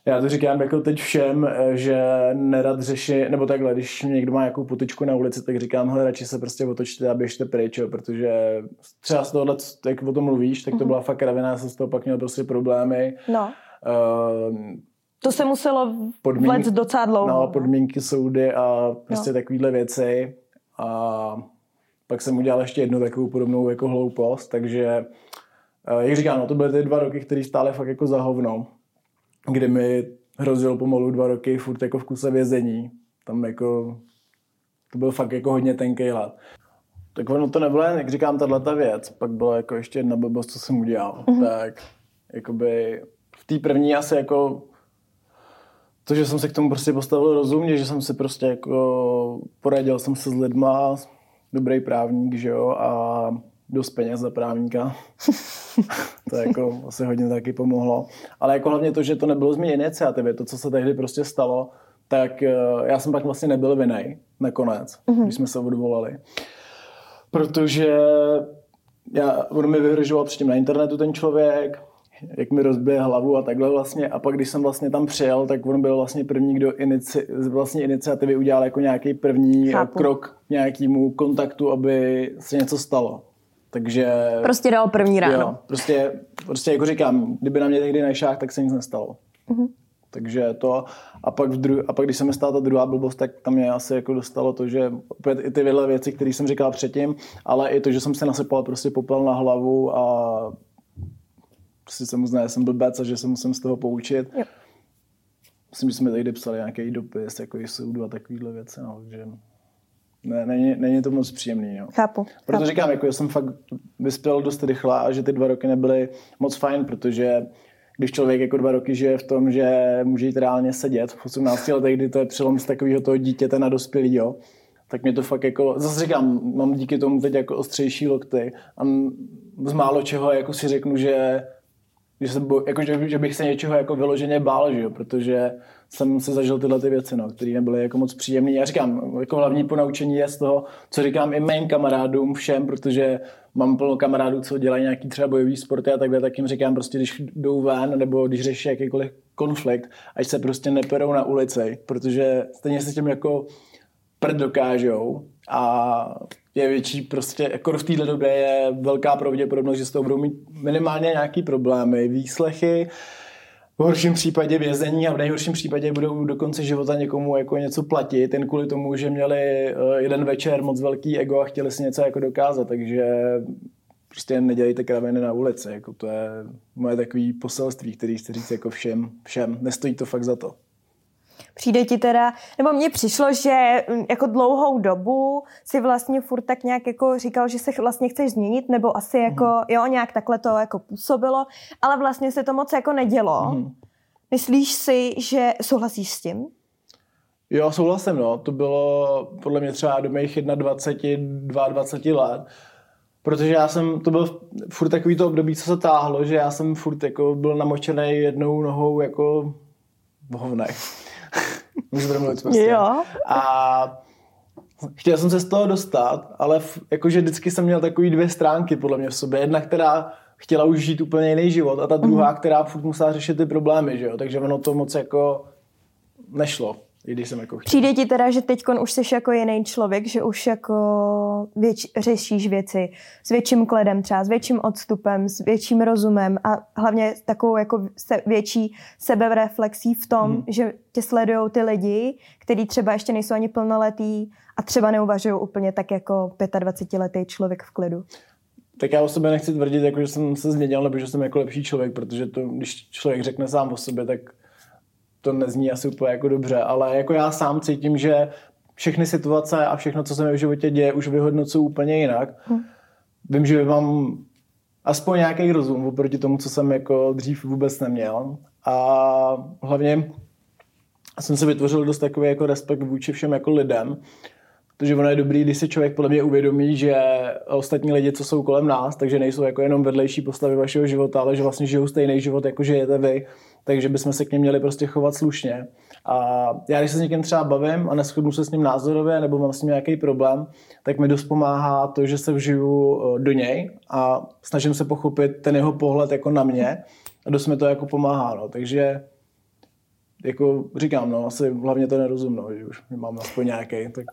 [0.06, 4.64] Já to říkám jako teď všem, že nerad řeší, nebo takhle, když někdo má nějakou
[4.64, 8.64] potičku na ulici, tak říkám, hele, radši se prostě otočte a běžte pryč, jo, protože
[9.02, 9.56] třeba z tohohle,
[9.88, 10.88] jak o tom mluvíš, tak to mhm.
[10.88, 13.18] byla fakt kravina, jsem z toho pak měl prostě problémy.
[13.28, 13.52] No.
[14.50, 14.56] Uh,
[15.20, 16.46] to se muselo podmín...
[16.46, 17.28] vlet docela dlouho.
[17.28, 19.34] No, podmínky soudy a prostě no.
[19.34, 20.36] takovéhle věci.
[20.78, 21.38] A
[22.08, 25.06] pak jsem udělal ještě jednu takovou podobnou jako hloupost, takže
[26.00, 28.68] jak říkám, no, to byly ty dva roky, které stále fakt jako za hovno,
[29.52, 32.92] kdy mi hrozilo pomalu dva roky furt jako v kuse vězení.
[33.26, 33.98] Tam jako,
[34.92, 36.38] to byl fakt jako hodně tenký hlad.
[37.14, 39.10] Tak ono to nebylo jak říkám, tahle ta věc.
[39.10, 41.24] Pak byla jako ještě jedna blbost, co jsem udělal.
[41.28, 41.48] Mm-hmm.
[41.48, 41.84] Tak
[42.34, 43.04] jakoby
[43.38, 44.64] v té první asi jako
[46.08, 50.00] to, že jsem se k tomu prostě postavil rozumně, že jsem si prostě jako poradil
[50.00, 50.96] jsem se s lidma,
[51.54, 53.32] dobrý právník, že jo, a
[53.70, 54.96] dost peněz za právníka.
[56.30, 58.06] to jako asi hodně taky pomohlo.
[58.40, 61.24] Ale jako hlavně to, že to nebylo z mé iniciativy, to, co se tehdy prostě
[61.24, 61.70] stalo,
[62.08, 65.24] tak eh, já jsem pak vlastně nebyl vinej nakonec, mm-hmm.
[65.24, 66.18] když jsme se odvolali.
[67.32, 67.98] Protože
[69.14, 71.84] já, on mi vyhrožoval předtím na internetu ten člověk,
[72.38, 74.08] jak mi rozbije hlavu a takhle vlastně.
[74.08, 77.48] A pak, když jsem vlastně tam přijel, tak on byl vlastně první, kdo inici, z
[77.48, 79.98] vlastní iniciativy udělal jako nějaký první Chápu.
[79.98, 83.24] krok k nějakému kontaktu, aby se něco stalo.
[83.70, 84.08] Takže...
[84.44, 85.40] Prostě dal první ráno.
[85.40, 86.12] Jo, prostě,
[86.46, 89.16] prostě jako říkám, kdyby na mě tehdy nešák, tak se nic nestalo.
[89.50, 89.68] Mm-hmm.
[90.12, 90.86] Takže to.
[91.24, 93.54] A pak, v dru- a pak, když se mi stala ta druhá blbost, tak tam
[93.54, 97.70] mě asi jako dostalo to, že opět i ty věci, které jsem říkal předtím, ale
[97.70, 100.54] i to, že jsem se nasypal prostě popel na hlavu a
[101.88, 104.28] prostě jsem uznal, že jsem blbec a že se musím z toho poučit.
[104.38, 104.44] Jo.
[105.72, 109.28] Myslím, že jsme tady psali nějaký dopis, jako soudu a takovýhle věci, no, takže
[110.24, 111.78] ne, není, není to moc příjemný.
[111.78, 111.88] Jo.
[111.94, 112.26] Chápu.
[112.46, 112.70] Proto chápu.
[112.70, 113.46] říkám, jako, že jsem fakt
[114.00, 117.46] vyspěl dost rychle a že ty dva roky nebyly moc fajn, protože
[117.98, 121.68] když člověk jako dva roky žije v tom, že může jít reálně sedět v 18
[121.68, 124.36] letech, kdy to je přelom z takového toho dítěte na dospělýho,
[124.88, 128.84] tak mě to fakt jako, zase říkám, mám díky tomu teď jako ostřejší lokty a
[129.66, 131.44] z málo čeho jako si řeknu, že
[132.22, 134.90] že, se bo, jako, že, že, bych se něčeho jako vyloženě bál, že jo?
[134.90, 135.52] protože
[135.90, 138.52] jsem se zažil tyhle ty věci, no, které nebyly jako moc příjemné.
[138.52, 143.20] Já říkám, jako hlavní ponaučení je z toho, co říkám i mým kamarádům všem, protože
[143.56, 146.98] mám plno kamarádů, co dělají nějaký třeba bojový sporty a takhle, tak jim říkám prostě,
[146.98, 152.46] když jdou ven nebo když řeší jakýkoliv konflikt, ať se prostě neperou na ulici, protože
[152.54, 153.46] stejně se tím jako
[154.20, 156.20] prd dokážou a
[156.56, 160.34] je větší prostě, jako v této době je velká pravděpodobnost, že s toho budou mít
[160.50, 162.90] minimálně nějaký problémy, výslechy,
[163.78, 167.84] v horším případě vězení a v nejhorším případě budou do konce života někomu jako něco
[167.84, 171.84] platit, jen kvůli tomu, že měli eh, jeden večer moc velký ego a chtěli si
[171.84, 173.06] něco jako dokázat, takže
[174.08, 176.30] prostě nedělejte kraviny na ulici, jako to je
[176.76, 180.56] moje takový poselství, který chci říct jako všem, všem, nestojí to fakt za to.
[181.58, 186.64] Přijde ti teda, nebo mně přišlo, že mm, jako dlouhou dobu si vlastně furt tak
[186.64, 189.64] nějak jako říkal, že se vlastně chceš změnit, nebo asi jako, mm.
[189.68, 191.46] jo, nějak takhle to jako působilo,
[191.82, 193.52] ale vlastně se to moc jako nedělo.
[193.54, 193.72] Mm.
[194.32, 196.48] Myslíš si, že souhlasíš s tím?
[197.50, 198.38] Jo, souhlasím, no.
[198.38, 202.42] To bylo podle mě třeba do mých 21, 22 let.
[203.22, 204.42] Protože já jsem, to byl
[204.74, 208.62] furt takový to období, co se táhlo, že já jsem furt jako byl namočený jednou
[208.62, 209.54] nohou jako
[210.30, 211.07] v hovnech.
[211.92, 212.66] Můžu mluvit prostě.
[212.66, 213.04] Jo.
[213.26, 214.02] A
[214.96, 218.76] chtěl jsem se z toho dostat, ale v, jakože vždycky jsem měl takový dvě stránky
[218.76, 219.40] podle mě v sobě.
[219.40, 222.38] Jedna, která chtěla už žít úplně jiný život a ta druhá, mm.
[222.38, 224.18] která furt musela řešit ty problémy, že jo?
[224.18, 225.46] Takže ono to moc jako
[226.30, 227.66] nešlo i když jsem jako chtěl.
[227.66, 230.74] Přijde ti teda, že teď už jsi jako jiný člověk, že už jako
[231.56, 232.90] věč, řešíš věci
[233.24, 238.22] s větším kledem třeba, s větším odstupem, s větším rozumem a hlavně takovou jako se,
[238.26, 240.44] větší sebereflexí v tom, hmm.
[240.48, 245.72] že tě sledují ty lidi, kteří třeba ještě nejsou ani plnoletí a třeba neuvažují úplně
[245.72, 248.04] tak jako 25-letý člověk v klidu.
[248.80, 251.40] Tak já o sobě nechci tvrdit, jako, že jsem se změnil, nebo že jsem jako
[251.40, 254.20] lepší člověk, protože to, když člověk řekne sám o sobě, tak
[255.22, 258.30] to nezní asi úplně jako dobře, ale jako já sám cítím, že
[258.76, 262.30] všechny situace a všechno, co se mi v životě děje, už vyhodnocuji úplně jinak.
[262.48, 262.60] Hmm.
[263.30, 264.18] Vím, že mám
[264.86, 268.38] aspoň nějaký rozum oproti tomu, co jsem jako dřív vůbec neměl.
[268.66, 270.12] A hlavně
[271.20, 273.98] jsem si vytvořil dost takový jako respekt vůči všem jako lidem.
[274.78, 276.96] Protože ono je dobrý, když si člověk podle mě uvědomí, že
[277.48, 281.36] ostatní lidi, co jsou kolem nás, takže nejsou jako jenom vedlejší postavy vašeho života, ale
[281.36, 283.26] že vlastně žijou stejný život, jako žijete vy,
[283.68, 285.68] takže bychom se k něm měli prostě chovat slušně.
[286.06, 289.38] A já, když se s někým třeba bavím a neschodnu se s ním názorově, nebo
[289.38, 290.48] mám s ním nějaký problém,
[290.84, 295.30] tak mi dost pomáhá to, že se vžiju eh, do něj a snažím se pochopit
[295.42, 296.84] ten jeho pohled jako na mě.
[297.26, 298.50] A dost mi to jako pomáhá, no.
[298.50, 299.04] Takže
[300.26, 304.06] jako říkám, no, asi hlavně to nerozum, no, že už mám aspoň nějaký, tak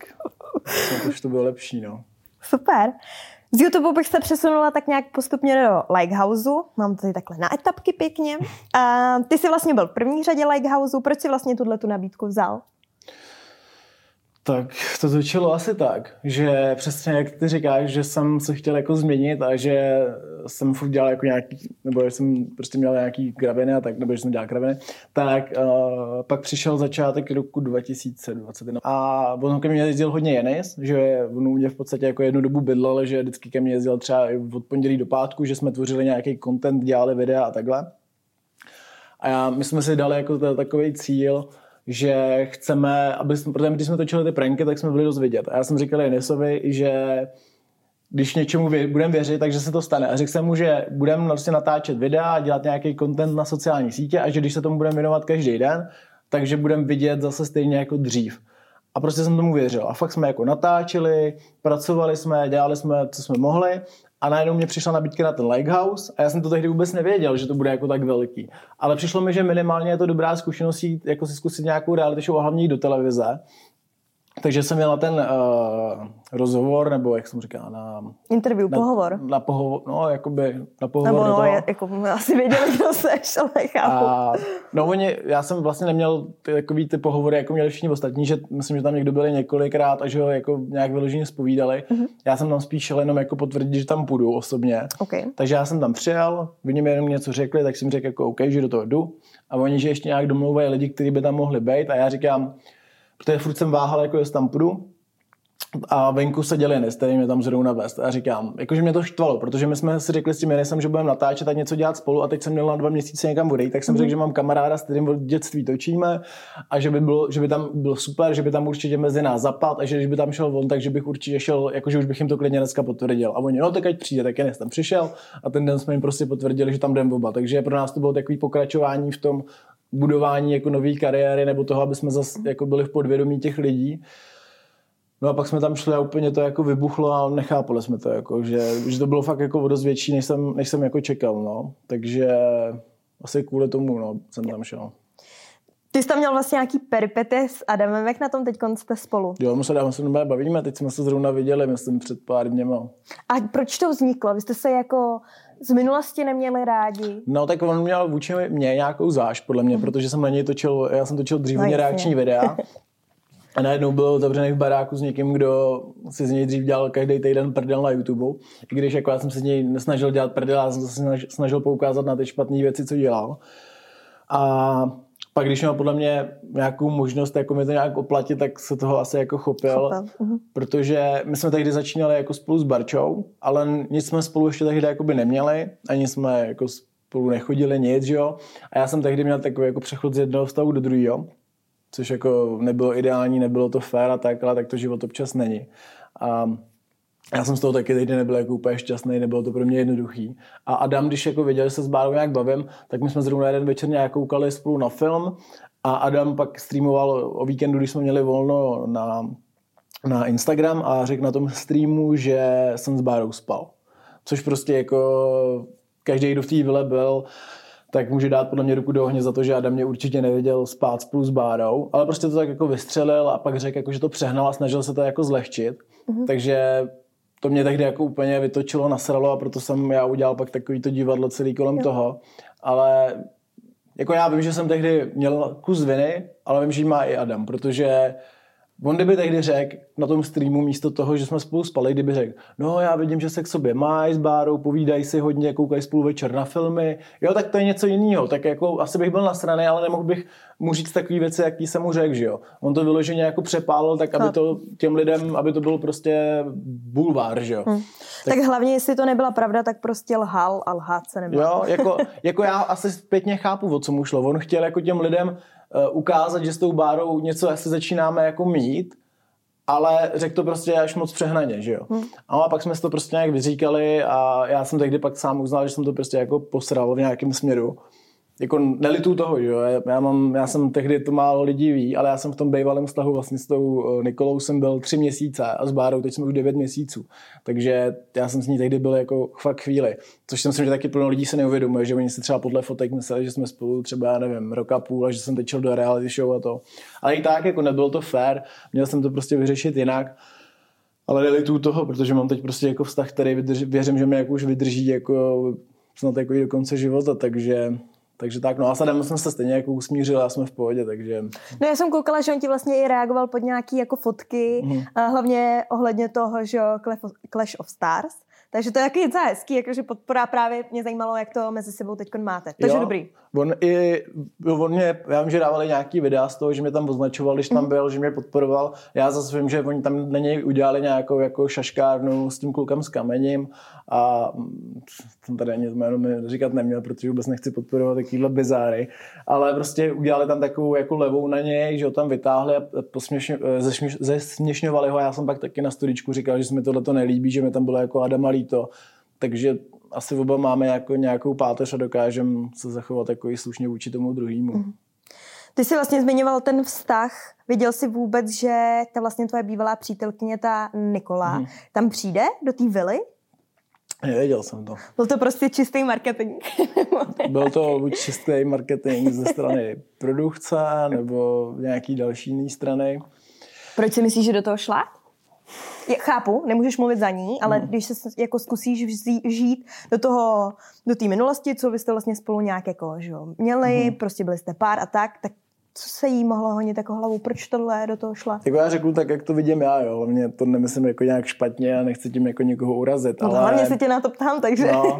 [1.08, 2.04] už to bylo lepší, no.
[2.42, 2.92] Super.
[3.54, 6.50] Z YouTube bych se přesunula tak nějak postupně do Likehouse.
[6.76, 8.38] Mám tady takhle na etapky pěkně.
[8.74, 10.96] A ty jsi vlastně byl v první řadě Likehouse.
[11.04, 12.60] Proč jsi vlastně tuhle tu nabídku vzal?
[14.42, 14.66] Tak
[15.00, 19.42] to začalo asi tak, že přesně jak ty říkáš, že jsem se chtěl jako změnit
[19.42, 20.06] a že
[20.46, 24.12] jsem furt dělal jako nějaký, nebo že jsem prostě měl nějaký kraviny a tak, nebo
[24.12, 24.78] že jsem dělal kraviny,
[25.12, 31.18] tak uh, pak přišel začátek roku 2021 a on ke mně jezdil hodně Jenis, že
[31.36, 34.64] on mě v podstatě jako jednu dobu bydlel, že vždycky ke mně jezdil třeba od
[34.64, 37.92] pondělí do pátku, že jsme tvořili nějaký content, dělali videa a takhle.
[39.20, 41.48] A já, my jsme si dali jako takový cíl,
[41.86, 45.48] že chceme, aby jsme, protože když jsme točili ty pranky, tak jsme byli dost vidět.
[45.48, 46.92] A já jsem říkal Jenisovi, že
[48.14, 50.08] když něčemu vě, budeme věřit, takže se to stane.
[50.08, 54.20] A řekl jsem mu, že budeme vlastně natáčet videa, dělat nějaký content na sociální sítě
[54.20, 55.88] a že když se tomu budeme věnovat každý den,
[56.28, 58.40] takže budeme vidět zase stejně jako dřív.
[58.94, 59.88] A prostě jsem tomu věřil.
[59.88, 63.80] A fakt jsme jako natáčeli, pracovali jsme, dělali jsme, co jsme mohli
[64.20, 67.36] a najednou mě přišla nabídka na ten Lighthouse a já jsem to tehdy vůbec nevěděl,
[67.36, 68.50] že to bude jako tak velký.
[68.78, 72.22] Ale přišlo mi, že minimálně je to dobrá zkušenost jít, jako si zkusit nějakou reality
[72.22, 73.40] show a hlavně jít do televize
[74.42, 78.02] takže jsem měl na ten uh, rozhovor, nebo jak jsem říkal, na...
[78.30, 79.20] Interview, na, pohovor.
[79.22, 81.12] Na pohovor, no, jakoby na pohovor.
[81.12, 84.06] Nebo no, je, jako, asi věděli, kdo seš, ale chápu.
[84.06, 84.32] A,
[84.72, 88.38] no oni, já jsem vlastně neměl ty, takový ty pohovory, jako měli všichni ostatní, že
[88.50, 91.84] myslím, že tam někdo byli několikrát a že ho jako nějak vyloženě zpovídali.
[91.90, 92.06] Mm-hmm.
[92.24, 94.82] Já jsem tam spíš šel jenom jako potvrdit, že tam půjdu osobně.
[94.98, 95.24] Okay.
[95.34, 98.40] Takže já jsem tam přijel, oni mi jenom něco řekli, tak jsem řekl jako OK,
[98.48, 99.14] že do toho jdu.
[99.50, 102.54] A oni, že ještě nějak domlouvají lidi, kteří by tam mohli být a já říkám,
[103.18, 104.94] protože furt jsem váhal, jako jestli tam půjdu.
[105.88, 107.98] A venku se děli který mě tam zrovna vést.
[107.98, 110.88] A říkám, jakože mě to štvalo, protože my jsme si řekli s tím Jenisem, že
[110.88, 113.70] budeme natáčet a něco dělat spolu a teď jsem měl na dva měsíce někam odejít,
[113.70, 113.98] tak jsem mm-hmm.
[113.98, 116.20] řekl, že mám kamaráda, s kterým od dětství točíme
[116.70, 119.40] a že by, bylo, že by tam bylo super, že by tam určitě mezi nás
[119.40, 122.20] zapad a že když by tam šel on, takže bych určitě šel, jakože už bych
[122.20, 123.30] jim to klidně dneska potvrdil.
[123.30, 125.10] A oni, no tak ať přijde, tak Jenis tam přišel
[125.44, 127.32] a ten den jsme jim prostě potvrdili, že tam jdeme oba.
[127.32, 129.42] Takže pro nás to bylo takový pokračování v tom,
[129.94, 134.02] budování jako nové kariéry nebo toho, aby jsme zase jako byli v podvědomí těch lidí.
[135.22, 138.08] No a pak jsme tam šli a úplně to jako vybuchlo a nechápali jsme to,
[138.08, 141.42] jako, že, že to bylo fakt jako dost větší, než jsem, než jsem jako čekal,
[141.42, 141.74] no.
[141.86, 142.28] Takže
[143.22, 144.92] asi kvůli tomu, no, jsem tam šel.
[145.94, 149.34] Ty jsi tam měl vlastně nějaký peripety s Adamem, jak na tom teď jste spolu?
[149.40, 152.88] Jo, my se Adamem se bavíme, teď jsme se zrovna viděli, myslím, před pár dněma.
[153.28, 154.34] A proč to vzniklo?
[154.34, 155.20] Vy jste se jako
[155.60, 157.22] z minulosti neměli rádi?
[157.26, 159.82] No tak on měl vůči mě nějakou záž, podle mě, mm.
[159.82, 162.56] protože jsem na něj točil, já jsem točil dřív no, reakční videa.
[163.56, 167.20] A najednou byl otevřený v baráku s někým, kdo si z něj dřív dělal každý
[167.20, 168.38] týden prdel na YouTube.
[168.72, 171.60] I když jako já jsem se z něj nesnažil dělat prdel, já jsem se snažil
[171.60, 173.38] poukázat na ty špatné věci, co dělal.
[174.30, 175.03] A
[175.34, 178.98] pak když měl podle mě nějakou možnost jako mi to nějak oplatit, tak se toho
[178.98, 180.26] asi jako chopil, chopil.
[180.26, 180.38] Uh-huh.
[180.52, 184.86] protože my jsme tehdy začínali jako spolu s Barčou, ale nic jsme spolu ještě tehdy
[184.86, 188.36] jako by neměli, ani jsme jako spolu nechodili nic, že jo.
[188.72, 191.26] A já jsem tehdy měl takový jako přechod z jednoho vztahu do druhého,
[191.90, 195.66] což jako nebylo ideální, nebylo to fér a tak, ale tak to život občas není.
[196.20, 196.56] A
[197.32, 200.36] já jsem z toho taky tehdy nebyl jako úplně šťastný, nebylo to pro mě jednoduchý.
[200.66, 203.46] A Adam, když jako věděl, že se s Bárou nějak bavím, tak my jsme zrovna
[203.46, 205.36] jeden večer nějak koukali spolu na film
[205.84, 209.30] a Adam pak streamoval o víkendu, když jsme měli volno na,
[210.06, 213.70] na Instagram a řekl na tom streamu, že jsem s Bárou spal.
[214.24, 215.66] Což prostě jako
[216.02, 217.24] každý, kdo v té vile byl,
[217.90, 220.66] tak může dát podle mě ruku do ohně za to, že Adam mě určitě nevěděl
[220.66, 224.00] spát spolu s Bárou, ale prostě to tak jako vystřelil a pak řekl, jako, že
[224.00, 225.78] to přehnal a snažil se to jako zlehčit.
[226.08, 226.26] Mm-hmm.
[226.26, 226.88] Takže
[227.44, 230.90] to mě tehdy jako úplně vytočilo, nasralo a proto jsem já udělal pak takový to
[230.90, 231.82] divadlo celý kolem jo.
[231.82, 232.20] toho.
[232.62, 233.24] Ale
[233.98, 237.46] jako já vím, že jsem tehdy měl kus viny, ale vím, že má i Adam,
[237.46, 238.14] protože
[238.82, 242.32] On kdyby tehdy řekl na tom streamu místo toho, že jsme spolu spali, kdyby řekl,
[242.58, 246.02] no já vidím, že se k sobě máš s Bárou, povídají si hodně, koukají spolu
[246.02, 249.66] večer na filmy, jo, tak to je něco jiného, tak jako asi bych byl nasraný,
[249.66, 250.26] ale nemohl bych
[250.58, 252.40] mu říct takové věci, jaký jsem mu řekl, že jo.
[252.60, 257.42] On to vyloženě jako přepálil, tak aby to těm lidem, aby to bylo prostě bulvár,
[257.42, 257.64] že jo.
[257.66, 257.80] Hmm.
[258.24, 261.40] Tak, tak hlavně, jestli to nebyla pravda, tak prostě lhal a lhát se nebyl.
[261.40, 264.22] Jo, jako, jako já asi zpětně chápu, o co mu šlo.
[264.22, 265.36] On chtěl jako těm lidem
[265.90, 268.94] ukázat, že s tou bárou něco asi začínáme jako mít,
[269.66, 271.86] ale řekl to prostě až moc přehnaně, že jo.
[271.90, 272.04] Hmm.
[272.28, 275.68] A pak jsme si to prostě nějak vyříkali a já jsem tehdy pak sám uznal,
[275.68, 277.78] že jsem to prostě jako posral v nějakém směru
[278.40, 282.08] jako nelitu toho, že jo, já, mám, já jsem tehdy to málo lidí ví, ale
[282.08, 285.44] já jsem v tom bývalém vztahu vlastně s tou eh, Nikolou jsem byl tři měsíce
[285.44, 287.06] a s Bárou teď jsme už devět měsíců,
[287.44, 290.88] takže já jsem s ní tehdy byl jako fakt chvíli, což jsem si, že taky
[290.88, 294.12] plno lidí se neuvědomuje, že oni si třeba podle fotek mysleli, že jsme spolu třeba,
[294.12, 296.60] já nevím, roka půl a že jsem tečel do reality show a to,
[297.02, 298.40] ale i tak jako nebylo to fair,
[298.72, 300.16] měl jsem to prostě vyřešit jinak,
[301.06, 304.32] ale nelitu toho, protože mám teď prostě jako vztah, který vydrží, věřím, že mi jako
[304.32, 305.54] už vydrží jako
[305.96, 307.78] snad jako do konce života, takže
[308.16, 311.22] takže tak, no a Sadem jsem se stejně jako usmířil, já jsme v pohodě, takže...
[311.60, 314.84] No já jsem koukala, že on ti vlastně i reagoval pod nějaký jako fotky, mm-hmm.
[314.94, 316.60] a hlavně ohledně toho, že
[317.30, 318.14] Clash of Stars,
[318.54, 321.96] takže to je jaký docela hezký, jakože podpora právě mě zajímalo, jak to mezi sebou
[321.96, 322.54] teď máte.
[322.60, 323.08] Takže jo, dobrý.
[323.36, 324.02] On i,
[324.46, 327.48] on mě, já vím, že dávali nějaký videa z toho, že mě tam označoval, když
[327.48, 327.68] tam mhm.
[327.68, 328.72] byl, že mě podporoval.
[328.94, 332.82] Já zase vím, že oni tam na něj udělali nějakou jako šaškárnu s tím klukem
[332.82, 333.48] s kamením
[333.90, 334.32] a
[335.24, 338.88] jsem tady ani jméno mi říkat neměl, protože vůbec nechci podporovat takovýhle bizáry,
[339.26, 342.62] ale prostě udělali tam takovou jako levou na něj, že ho tam vytáhli a
[344.00, 344.98] zesměšňovali ho.
[344.98, 347.50] Já jsem pak taky na studičku říkal, že se mi tohle to nelíbí, že mi
[347.50, 348.68] tam bylo jako Adama líto.
[349.18, 349.58] Takže
[349.92, 354.12] asi oba máme jako nějakou páteř a dokážeme se zachovat jako i slušně vůči tomu
[354.12, 354.52] druhému.
[354.52, 354.72] Mm.
[355.54, 357.12] Ty jsi vlastně zmiňoval ten vztah.
[357.48, 361.46] Viděl jsi vůbec, že ta vlastně tvoje bývalá přítelkyně, ta Nikola, mm.
[361.72, 362.98] tam přijde do té vily?
[364.06, 364.74] Nevěděl jsem to.
[364.96, 366.42] Byl to prostě čistý marketing.
[367.28, 370.56] Byl to buď čistý marketing ze strany produkce
[370.88, 373.00] nebo nějaký další jiný strany.
[373.76, 374.84] Proč si myslíš, že do toho šla?
[375.88, 377.68] Já chápu, nemůžeš mluvit za ní, ale hmm.
[377.68, 378.86] když se jako zkusíš
[379.24, 380.52] žít do toho,
[380.86, 383.94] do té minulosti, co vy jste vlastně spolu nějak jako, že jo, měli, hmm.
[383.94, 385.32] prostě byli jste pár a tak, tak
[385.74, 388.40] co se jí mohlo honit jako hlavu, proč tohle do toho šla?
[388.44, 389.96] Jako já řeknu tak, jak to vidím já, jo.
[389.96, 393.22] Hlavně to nemyslím jako nějak špatně a nechci tím jako někoho urazit.
[393.22, 393.38] No, ale...
[393.38, 394.72] hlavně se tě na to ptám, takže...
[394.72, 394.98] No,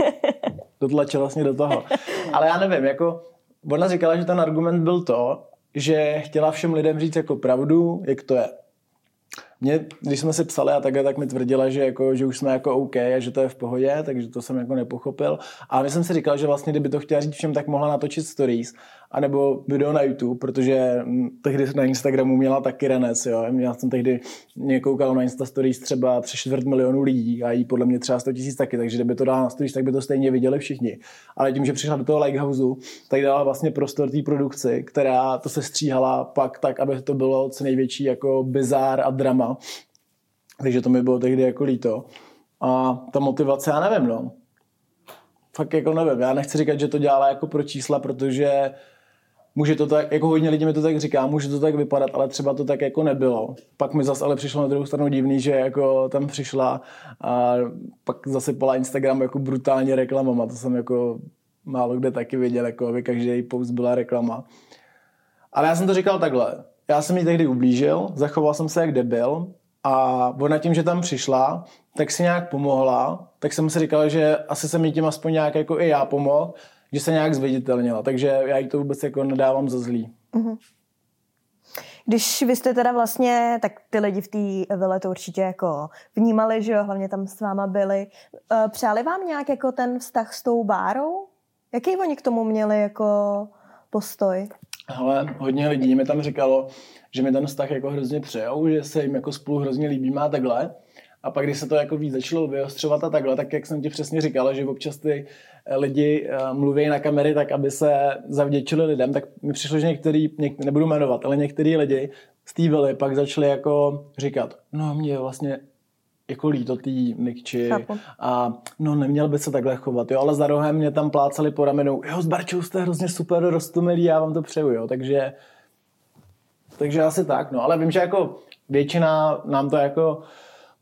[0.81, 1.85] dotlačil vlastně do toho.
[2.33, 3.22] Ale já nevím, jako
[3.70, 8.22] ona říkala, že ten argument byl to, že chtěla všem lidem říct jako pravdu, jak
[8.22, 8.49] to je.
[9.61, 12.53] Mě, když jsme si psali a takhle, tak mi tvrdila, že, jako, že už jsme
[12.53, 15.39] jako OK a že to je v pohodě, takže to jsem jako nepochopil.
[15.71, 18.27] A my jsem si říkal, že vlastně, kdyby to chtěla říct všem, tak mohla natočit
[18.27, 18.73] stories
[19.15, 23.45] anebo video na YouTube, protože mm, tehdy na Instagramu měla taky Renes, jo.
[23.59, 24.21] Já jsem tehdy
[24.57, 28.19] mě koukal na Insta Stories třeba přes čtvrt milionu lidí a jí podle mě třeba
[28.19, 30.99] 100 tisíc taky, takže kdyby to dala na Stories, tak by to stejně viděli všichni.
[31.37, 32.77] Ale tím, že přišla do toho Likehouseu,
[33.09, 37.49] tak dala vlastně prostor té produkci, která to se stříhala pak tak, aby to bylo
[37.49, 39.44] co největší jako bizár a drama.
[40.59, 42.05] Takže to mi bylo tehdy jako líto.
[42.61, 44.33] A ta motivace, já nevím, no.
[45.57, 46.21] Fakt jako nevím.
[46.21, 48.75] Já nechci říkat, že to dělala jako pro čísla, protože
[49.55, 52.29] může to tak, jako hodně lidí mi to tak říká, může to tak vypadat, ale
[52.29, 53.55] třeba to tak jako nebylo.
[53.77, 56.81] Pak mi zase ale přišlo na druhou stranu divný, že jako tam přišla
[57.21, 57.55] a
[58.05, 61.19] pak zase pola Instagram jako brutálně reklamama, to jsem jako
[61.65, 64.45] málo kde taky viděl, jako aby každý post byla reklama.
[65.53, 66.65] Ale já jsem to říkal takhle.
[66.89, 69.55] Já jsem jí tehdy ublížil, zachoval jsem se jak debil
[69.85, 71.64] a ona tím, že tam přišla,
[71.97, 75.55] tak si nějak pomohla, tak jsem si říkal, že asi se mi tím aspoň nějak
[75.55, 76.55] jako i já pomohl,
[76.93, 80.14] že se nějak zviditelnila, takže já jí to vůbec jako nedávám za zlý.
[80.35, 80.57] Mm-hmm.
[82.07, 86.62] Když vy jste teda vlastně, tak ty lidi v té vile to určitě jako vnímali,
[86.62, 88.07] že jo, hlavně tam s váma byli.
[88.53, 91.26] Eh, přáli vám nějak jako ten vztah s tou bárou?
[91.72, 93.49] Jaký oni k tomu měli jako
[93.91, 94.49] postoj?
[94.89, 96.66] Ale hodně lidí mi tam říkalo,
[97.11, 100.28] že mi ten vztah jako hrozně přejou, že se jim jako spolu hrozně líbí má
[100.28, 100.74] takhle.
[101.22, 103.89] A pak, když se to jako víc začalo vyostřovat a takhle, tak jak jsem ti
[103.89, 105.26] přesně říkala, že občas ty
[105.66, 107.93] eh, lidi uh, mluví na kamery tak, aby se
[108.28, 112.11] zavděčili lidem, tak mi přišlo, že některý, něk, nebudu jmenovat, ale některý lidi
[112.45, 115.59] z té pak začali jako říkat, no mě vlastně
[116.31, 117.70] jako líto tý Nikči
[118.18, 121.64] a no neměl by se takhle chovat, jo, ale za rohem mě tam plácali po
[121.64, 125.33] ramenou, jo, s Barčou jste hrozně super rostomilý, já vám to přeju, jo, takže
[126.79, 130.22] takže asi tak, no, ale vím, že jako většina nám to jako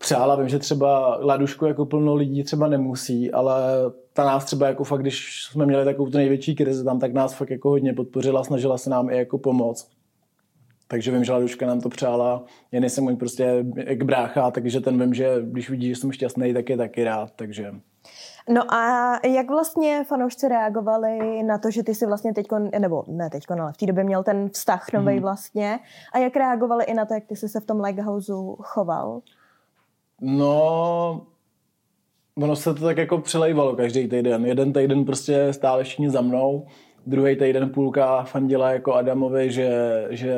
[0.02, 0.36] přála.
[0.36, 3.54] Vím, že třeba Ladušku jako plno lidí třeba nemusí, ale
[4.12, 7.34] ta nás třeba jako fakt, když jsme měli takovou tu největší krizi tam, tak nás
[7.34, 9.90] fakt jako hodně podpořila, snažila se nám i jako pomoct.
[10.92, 12.44] Takže vím, že Laduška nám to přála.
[12.72, 16.54] Já nejsem můj prostě jak brácha, takže ten vím, že když vidí, že jsem šťastný,
[16.54, 17.30] tak je taky rád.
[17.36, 17.72] Takže
[18.48, 22.46] No a jak vlastně fanoušci reagovali na to, že ty si vlastně teď,
[22.78, 25.22] nebo ne teď, ale v té době měl ten vztah nový hmm.
[25.22, 25.78] vlastně,
[26.12, 29.20] a jak reagovali i na to, jak ty jsi se v tom Lighthouseu choval?
[30.20, 31.26] No,
[32.36, 34.46] ono se to tak jako přelejvalo každý týden.
[34.46, 36.66] Jeden týden prostě stále všichni za mnou,
[37.06, 40.36] druhý týden půlka fandila jako Adamovi, že, že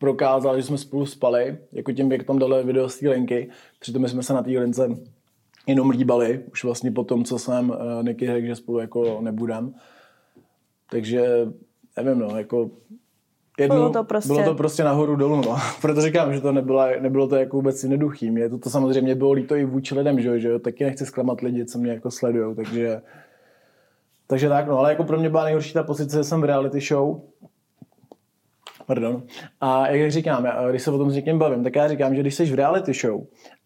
[0.00, 3.48] prokázal, že jsme spolu spali, jako tím, jak tam dali video z té linky.
[3.80, 4.88] Přitom jsme se na té lince
[5.66, 9.74] jenom líbali, už vlastně po tom, co jsem uh, Niky řekl, že spolu jako nebudem.
[10.90, 11.48] Takže
[11.96, 12.70] nevím, no, jako
[13.58, 15.56] jednu, bylo to prostě, bylo to prostě nahoru dolů, no.
[15.80, 18.30] Proto říkám, že to nebylo, nebylo to jako vůbec jednoduchý.
[18.30, 21.64] Mě to, to samozřejmě bylo líto i vůči lidem, že, že taky nechci zklamat lidi,
[21.64, 23.02] co mě jako sledují, takže
[24.26, 26.80] takže tak, no, ale jako pro mě byla nejhorší ta pozice, že jsem v reality
[26.80, 27.20] show,
[28.90, 29.22] Pardon.
[29.60, 32.34] A jak říkám, když se o tom s někým bavím, tak já říkám, že když
[32.34, 33.20] jsi v reality show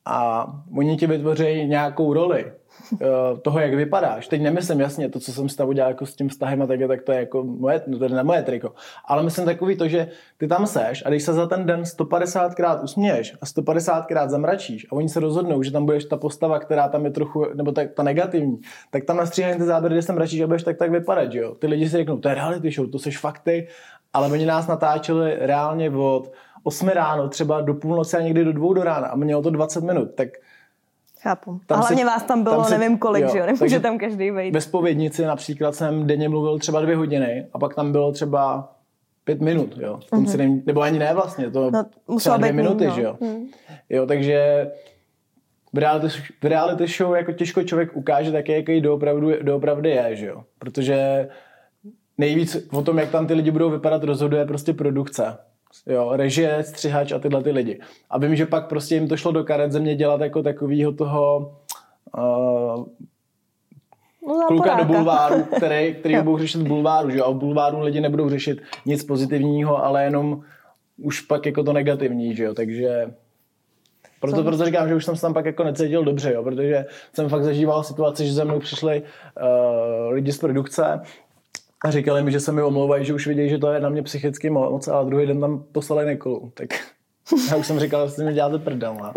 [0.05, 0.47] a
[0.79, 2.53] oni ti vytvoří nějakou roli,
[2.93, 3.07] Eh,
[3.43, 4.29] toho, jak vypadáš.
[4.29, 6.81] Teď nemyslím jasně to, co jsem s tebou dělal jako s tím vztahem a tak,
[6.89, 8.73] tak to je jako moje, no to je na moje triko.
[9.05, 12.85] Ale myslím takový to, že ty tam seš a když se za ten den 150krát
[12.85, 17.05] usměješ a 150krát zamračíš a oni se rozhodnou, že tam budeš ta postava, která tam
[17.05, 18.61] je trochu, nebo ta, ta negativní,
[18.91, 21.55] tak tam nastříhají ty záběry, kde se mračíš a budeš tak tak vypadat, že jo.
[21.55, 23.69] Ty lidi si řeknou, to je reality show, to seš fakty,
[24.15, 28.75] ale oni nás natáčeli reálně od 8 ráno, třeba do půlnoci a někdy do dvou
[28.75, 30.29] do rána a mělo to 20 minut, tak
[31.25, 31.61] Chápu.
[31.67, 33.47] Tam a hlavně si, vás tam bylo tam si, nevím kolik, jo, že jo?
[33.47, 34.55] Nemůže tam každý vejít.
[34.55, 38.73] Ve spovědnici například jsem denně mluvil třeba dvě hodiny a pak tam bylo třeba
[39.25, 39.99] pět minut, jo.
[40.07, 40.61] V tom mm-hmm.
[40.61, 41.85] si nebo ani ne vlastně, to no,
[42.19, 42.95] třeba dvě minuty, no.
[42.95, 43.17] že jo.
[43.21, 43.47] Mm.
[43.91, 44.71] Jo, takže
[45.73, 46.09] v reality,
[46.43, 50.45] v reality show jako těžko člověk ukáže také, jaký doopravdu, doopravdy je, že jo.
[50.59, 51.29] Protože
[52.19, 55.39] nejvíc o tom, jak tam ty lidi budou vypadat, rozhoduje prostě produkce
[55.87, 57.81] jo, režie, střihač a tyhle ty lidi.
[58.11, 61.53] A vím, že pak prostě jim to šlo do karet země dělat jako takovýho toho
[62.17, 62.87] uh,
[64.27, 67.25] no, kluka do bulváru, který, který budou řešit bulváru, že jo?
[67.25, 70.43] A v bulváru lidi nebudou řešit nic pozitivního, ale jenom
[70.97, 72.55] už pak jako to negativní, že jo?
[72.55, 73.15] Takže
[74.21, 76.43] proto, proto říkám, že už jsem se tam pak jako necítil dobře, jo?
[76.43, 81.01] protože jsem fakt zažíval situaci, že za mnou přišli uh, lidi z produkce
[81.85, 84.03] a říkali mi, že se mi omlouvají, že už vidějí, že to je na mě
[84.03, 86.53] psychicky moc, a druhý den tam poslali Nikolu.
[86.55, 86.69] Tak
[87.51, 88.97] já už jsem říkal, že mi děláte prdel.
[89.03, 89.13] No.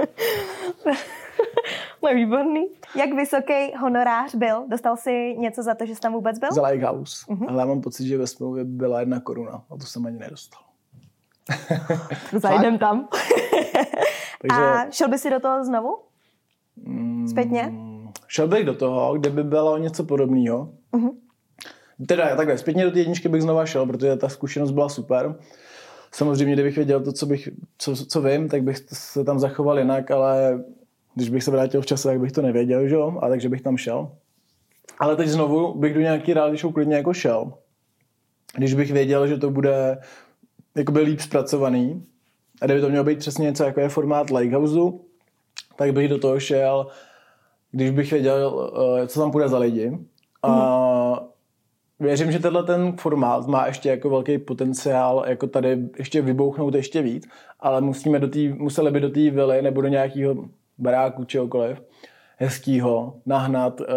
[2.04, 2.68] no výborný.
[2.96, 4.66] Jak vysoký honorář byl?
[4.68, 6.50] Dostal jsi něco za to, že jsi tam vůbec byl?
[6.52, 7.26] Za Lighthouse.
[7.26, 7.46] Uh-huh.
[7.50, 10.62] Ale já mám pocit, že ve smlouvě byla jedna koruna a to jsem ani nedostal.
[12.32, 13.08] Zajdem tam.
[14.42, 14.62] Takže...
[14.62, 15.98] A šel by si do toho znovu?
[16.76, 17.74] Mm, Zpětně?
[18.28, 20.70] šel bych do toho, kde by bylo něco podobného.
[20.94, 21.14] Uh-huh.
[22.06, 25.36] Teda takhle, zpětně do té jedničky bych znova šel, protože ta zkušenost byla super.
[26.12, 30.12] Samozřejmě, kdybych věděl to, co, bych, co, co vím, tak bych se tam zachoval jinak,
[30.12, 30.64] ale
[31.16, 33.20] když bych se vrátil v čase, tak bych to nevěděl, že jo?
[33.22, 34.12] A takže bych tam šel.
[35.00, 37.54] Ale teď znovu bych do nějaký reality show klidně jako šel.
[38.58, 39.98] Když bych věděl, že to bude
[40.76, 42.06] jakoby líp zpracovaný
[42.62, 44.98] a kdyby to mělo být přesně něco jako je formát Lighthouse,
[45.76, 46.88] tak bych do toho šel,
[47.72, 48.72] když bych věděl,
[49.04, 49.98] eh, co tam půjde za lidi.
[50.44, 51.27] A mm
[52.00, 57.02] věřím, že tenhle ten formát má ještě jako velký potenciál jako tady ještě vybouchnout ještě
[57.02, 57.28] víc,
[57.60, 60.36] ale musíme do tý, museli by do té vily nebo do nějakého
[60.78, 61.82] baráku, čehokoliv,
[62.38, 63.88] hezkýho, nahnat uh,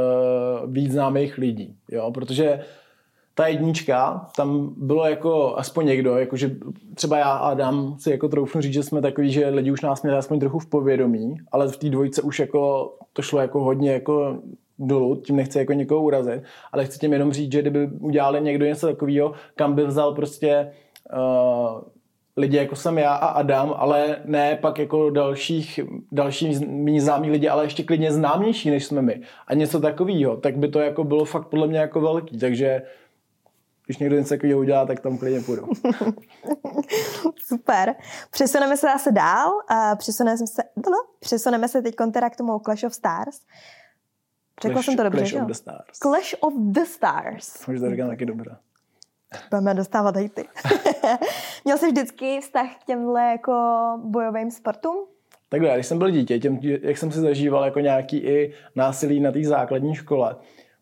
[0.73, 2.61] víc známých lidí, jo, protože
[3.35, 6.57] ta jednička, tam bylo jako aspoň někdo, jakože
[6.95, 10.03] třeba já a Adam si jako troufnu říct, že jsme takový, že lidi už nás
[10.03, 13.93] měli aspoň trochu v povědomí, ale v té dvojce už jako to šlo jako hodně
[13.93, 14.39] jako
[14.81, 18.67] dolů, tím nechci jako někoho urazit, ale chci tím jenom říct, že kdyby udělali někdo
[18.67, 20.73] něco takového, kam by vzal prostě
[21.13, 21.81] uh,
[22.37, 25.81] lidi jako jsem já a Adam, ale ne pak jako dalších,
[26.13, 29.21] další méně známí lidi, ale ještě klidně známější, než jsme my.
[29.47, 32.39] A něco takového, tak by to jako bylo fakt podle mě jako velký.
[32.39, 32.83] Takže
[33.87, 35.67] když někdo něco takového udělá, tak tam klidně půjdu.
[37.47, 37.95] Super.
[38.31, 39.51] Přesuneme se zase dál.
[39.99, 40.63] Přesuneme se,
[41.21, 43.41] přesuneme se teď teda k tomu Clash of Stars.
[44.63, 45.99] Řekla jsem to dobře, Clash of the Stars.
[46.03, 47.67] Clash of the Stars.
[47.67, 48.57] Můžu to říkat taky dobře.
[49.51, 50.49] Budeme dostávat hejty.
[51.65, 53.53] Měl jsi vždycky vztah k těmhle jako
[54.05, 54.97] bojovým sportům?
[55.49, 59.33] Takhle, když jsem byl dítě, těm, jak jsem si zažíval jako nějaký i násilí na
[59.33, 60.37] té základní škole,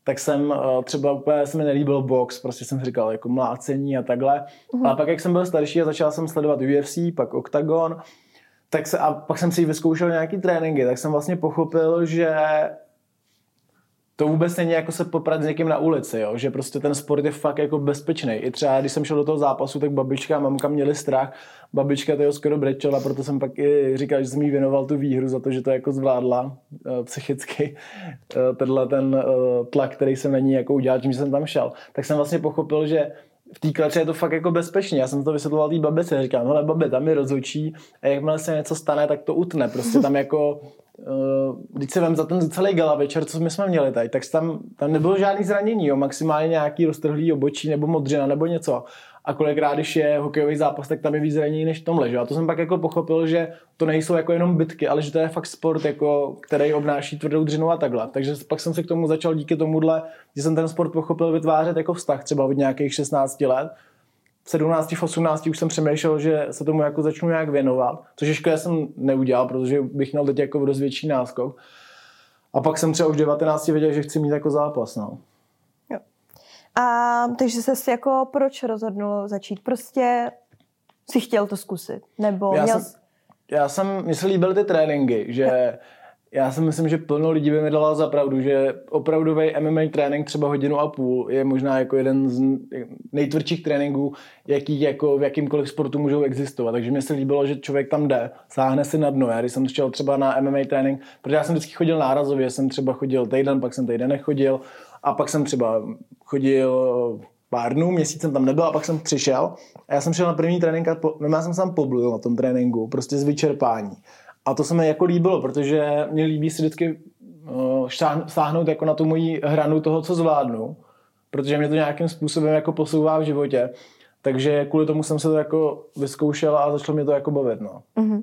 [0.04, 4.02] tak jsem uh, třeba úplně se mi nelíbil box, prostě jsem říkal jako mlácení a
[4.02, 4.44] takhle.
[4.72, 4.86] Uh-huh.
[4.86, 7.96] Ale pak, jak jsem byl starší a začal jsem sledovat UFC, pak Octagon,
[8.70, 12.36] tak se, a pak jsem si vyzkoušel nějaký tréninky, tak jsem vlastně pochopil, že
[14.18, 16.36] to vůbec není jako se poprat s někým na ulici, jo?
[16.36, 18.34] že prostě ten sport je fakt jako bezpečný.
[18.34, 21.32] I třeba, když jsem šel do toho zápasu, tak babička a mamka měli strach.
[21.72, 25.28] Babička toho skoro brečela, proto jsem pak i říkal, že jsem jí věnoval tu výhru
[25.28, 27.76] za to, že to jako zvládla uh, psychicky.
[28.36, 31.46] Uh, tenhle ten uh, tlak, který jsem na ní jako udělal, tím, že jsem tam
[31.46, 31.72] šel.
[31.92, 33.12] Tak jsem vlastně pochopil, že
[33.52, 35.00] v té kleče je to fakt jako bezpečně.
[35.00, 38.56] Já jsem to vysvětloval té babice, říkám, hele babi, tam je rozhodčí a jakmile se
[38.56, 39.68] něco stane, tak to utne.
[39.68, 40.60] Prostě tam jako
[41.72, 44.92] když se vem za ten celý gala večer, co jsme měli tady, tak tam, tam
[44.92, 48.84] nebylo žádný zranění, jo, maximálně nějaký roztrhlý obočí nebo modřina nebo něco.
[49.24, 52.10] a kolikrát, když je hokejový zápas, tak tam je víc zranění než v tomhle.
[52.10, 52.18] Že?
[52.18, 55.18] A to jsem pak jako pochopil, že to nejsou jako jenom bitky, ale že to
[55.18, 58.08] je fakt sport, jako, který obnáší tvrdou dřinu a takhle.
[58.12, 60.02] Takže pak jsem se k tomu začal díky tomuhle,
[60.36, 63.68] že jsem ten sport pochopil vytvářet jako vztah třeba od nějakých 16 let.
[64.48, 68.28] V 17, v 18 už jsem přemýšlel, že se tomu jako začnu nějak věnovat, což
[68.28, 71.56] ještě jsem neudělal, protože bych měl teď jako dost větší náskok.
[72.52, 74.96] A pak jsem třeba už 19 věděl, že chci mít jako zápas.
[74.96, 75.18] No.
[76.80, 79.60] A takže se jako proč rozhodnul začít?
[79.60, 80.30] Prostě
[81.10, 82.02] si chtěl to zkusit?
[82.18, 82.80] Nebo já měl...
[82.80, 83.00] Jsem,
[83.50, 85.78] já jsem, mně se líbily ty tréninky, že
[86.32, 90.26] já si myslím, že plno lidí by mi dala za pravdu, že opravdový MMA trénink
[90.26, 92.42] třeba hodinu a půl je možná jako jeden z
[93.12, 94.14] nejtvrdších tréninků,
[94.46, 96.72] jaký jako v jakýmkoliv sportu můžou existovat.
[96.72, 99.28] Takže mi se líbilo, že člověk tam jde, sáhne si na dno.
[99.28, 102.68] Já když jsem šel třeba na MMA trénink, protože já jsem vždycky chodil nárazově, jsem
[102.68, 104.60] třeba chodil týden, pak jsem týden nechodil
[105.02, 105.82] a pak jsem třeba
[106.24, 107.20] chodil
[107.50, 109.54] pár dnů, měsíc jsem tam nebyl a pak jsem přišel
[109.88, 112.36] a já jsem šel na první trénink a po, já jsem sám poblil na tom
[112.36, 113.96] tréninku, prostě z vyčerpání.
[114.48, 117.00] A to se mi jako líbilo, protože mě líbí si vždycky
[117.50, 117.88] uh,
[118.26, 120.76] sáhnout jako na tu moji hranu toho, co zvládnu,
[121.30, 123.70] protože mě to nějakým způsobem jako posouvá v životě.
[124.22, 127.60] Takže kvůli tomu jsem se to jako vyzkoušel a začalo mě to jako bavit.
[127.60, 127.82] No.
[127.96, 128.22] Mm-hmm.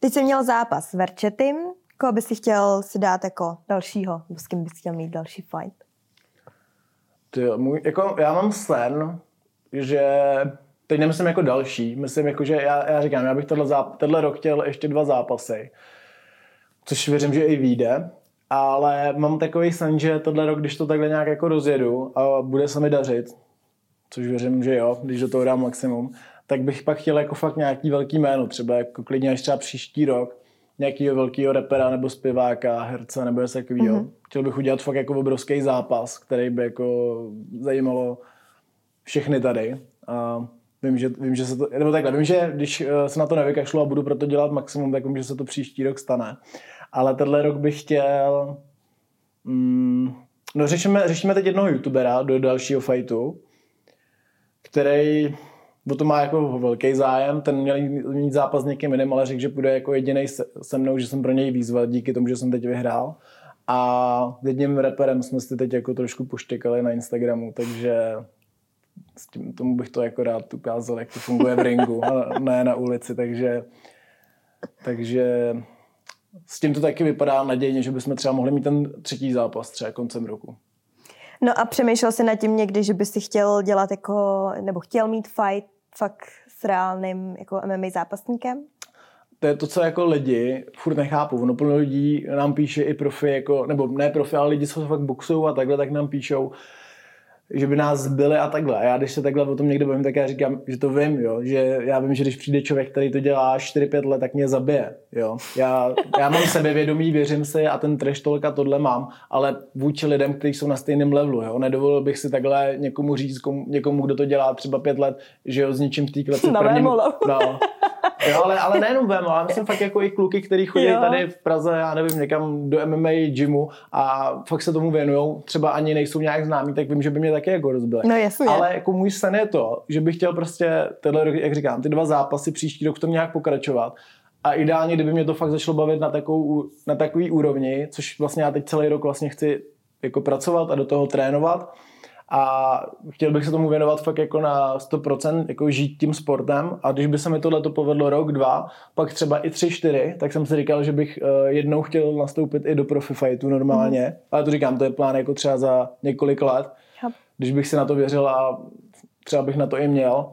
[0.00, 1.56] Teď jsem měl zápas s Verčetym.
[1.98, 4.22] Koho by si chtěl si dát jako dalšího?
[4.36, 5.84] S kým bys chtěl mít další fight?
[7.30, 9.18] Ty, můj, jako, já mám sen,
[9.72, 10.10] že
[10.86, 14.20] teď nemyslím jako další, myslím jako, že já, já říkám, já bych tenhle, záp, tenhle
[14.20, 15.70] rok chtěl ještě dva zápasy,
[16.84, 18.10] což věřím, že i vyjde,
[18.50, 22.68] ale mám takový sen, že tenhle rok, když to takhle nějak jako rozjedu a bude
[22.68, 23.26] se mi dařit,
[24.10, 26.14] což věřím, že jo, když do toho dám maximum,
[26.46, 30.04] tak bych pak chtěl jako fakt nějaký velký jméno, třeba jako klidně až třeba příští
[30.04, 30.36] rok,
[30.78, 33.96] nějakého velkého repera nebo zpěváka, herce nebo něco takového.
[33.96, 34.10] Mm-hmm.
[34.26, 37.16] Chtěl bych udělat fakt jako obrovský zápas, který by jako
[37.60, 38.18] zajímalo
[39.04, 39.80] všechny tady.
[40.06, 40.46] A
[40.84, 43.36] vím, že, vím, že se to, nebo takhle, vím, že když eh, se na to
[43.36, 46.36] nevykašlu a budu pro to dělat maximum, tak vím, že se to příští rok stane.
[46.92, 48.56] Ale tenhle rok bych chtěl...
[49.44, 50.14] Mm,
[50.54, 53.40] no řešíme, řešíme teď jednoho youtubera do dalšího fightu,
[54.62, 55.34] který
[55.90, 57.76] o to má jako velký zájem, ten měl
[58.12, 61.06] mít zápas s někým jiným, ale řekl, že půjde jako jediný se, se mnou, že
[61.06, 63.14] jsem pro něj výzva díky tomu, že jsem teď vyhrál.
[63.66, 68.12] A jedním reperem jsme si teď jako trošku poštěkali na Instagramu, takže
[69.16, 72.64] s tím, tomu bych to jako rád ukázal, jak to funguje v ringu, a ne
[72.64, 73.64] na ulici, takže,
[74.84, 75.54] takže
[76.46, 79.92] s tím to taky vypadá nadějně, že bychom třeba mohli mít ten třetí zápas třeba
[79.92, 80.56] koncem roku.
[81.40, 85.08] No a přemýšlel jsi nad tím někdy, že bys si chtěl dělat jako, nebo chtěl
[85.08, 88.64] mít fight fakt s reálným jako MMA zápasníkem?
[89.44, 91.42] to je to, co jako lidi furt nechápu.
[91.42, 95.00] Ono plno lidí nám píše i profi, jako, nebo ne profi, ale lidi, co fakt
[95.00, 96.52] boxují a takhle, tak nám píšou,
[97.54, 98.78] že by nás zbyli a takhle.
[98.78, 101.20] A já když se takhle o tom někdo bavím, tak já říkám, že to vím,
[101.20, 101.38] jo?
[101.42, 104.94] že já vím, že když přijde člověk, který to dělá 4-5 let, tak mě zabije.
[105.12, 105.36] Jo?
[105.56, 110.34] Já, já mám sebevědomí, věřím si a ten trash tolka tohle mám, ale vůči lidem,
[110.34, 111.42] kteří jsou na stejném levelu.
[111.42, 111.58] Jo?
[111.58, 115.62] Nedovolil bych si takhle někomu říct, komu, někomu, kdo to dělá třeba 5 let, že
[115.62, 116.50] jo, s ničím v té kleci.
[116.50, 117.58] Na prvním, no,
[118.28, 121.00] Jo, ale, ale nejenom VMO, ale myslím fakt jako i kluky, kteří chodí jo.
[121.00, 125.70] tady v Praze, já nevím, někam do MMA gymu a fakt se tomu věnují, třeba
[125.70, 128.02] ani nejsou nějak známí, tak vím, že by mě taky jako rozbili.
[128.04, 128.46] No jasně.
[128.46, 131.88] Ale jako můj sen je to, že bych chtěl prostě tenhle rok, jak říkám, ty
[131.88, 133.94] dva zápasy příští rok v tom nějak pokračovat.
[134.44, 138.42] A ideálně, kdyby mě to fakt začalo bavit na, takovou, na takový úrovni, což vlastně
[138.42, 139.62] já teď celý rok vlastně chci
[140.02, 141.74] jako pracovat a do toho trénovat,
[142.28, 142.80] a
[143.10, 147.06] chtěl bych se tomu věnovat fakt jako na 100%, jako žít tím sportem a když
[147.06, 150.46] by se mi tohle to povedlo rok, dva, pak třeba i tři, čtyři, tak jsem
[150.46, 154.14] si říkal, že bych uh, jednou chtěl nastoupit i do profi fightu normálně, mm.
[154.32, 156.70] ale to říkám, to je plán jako třeba za několik let.
[157.38, 158.62] Když bych si na to věřil a
[159.24, 160.32] třeba bych na to i měl,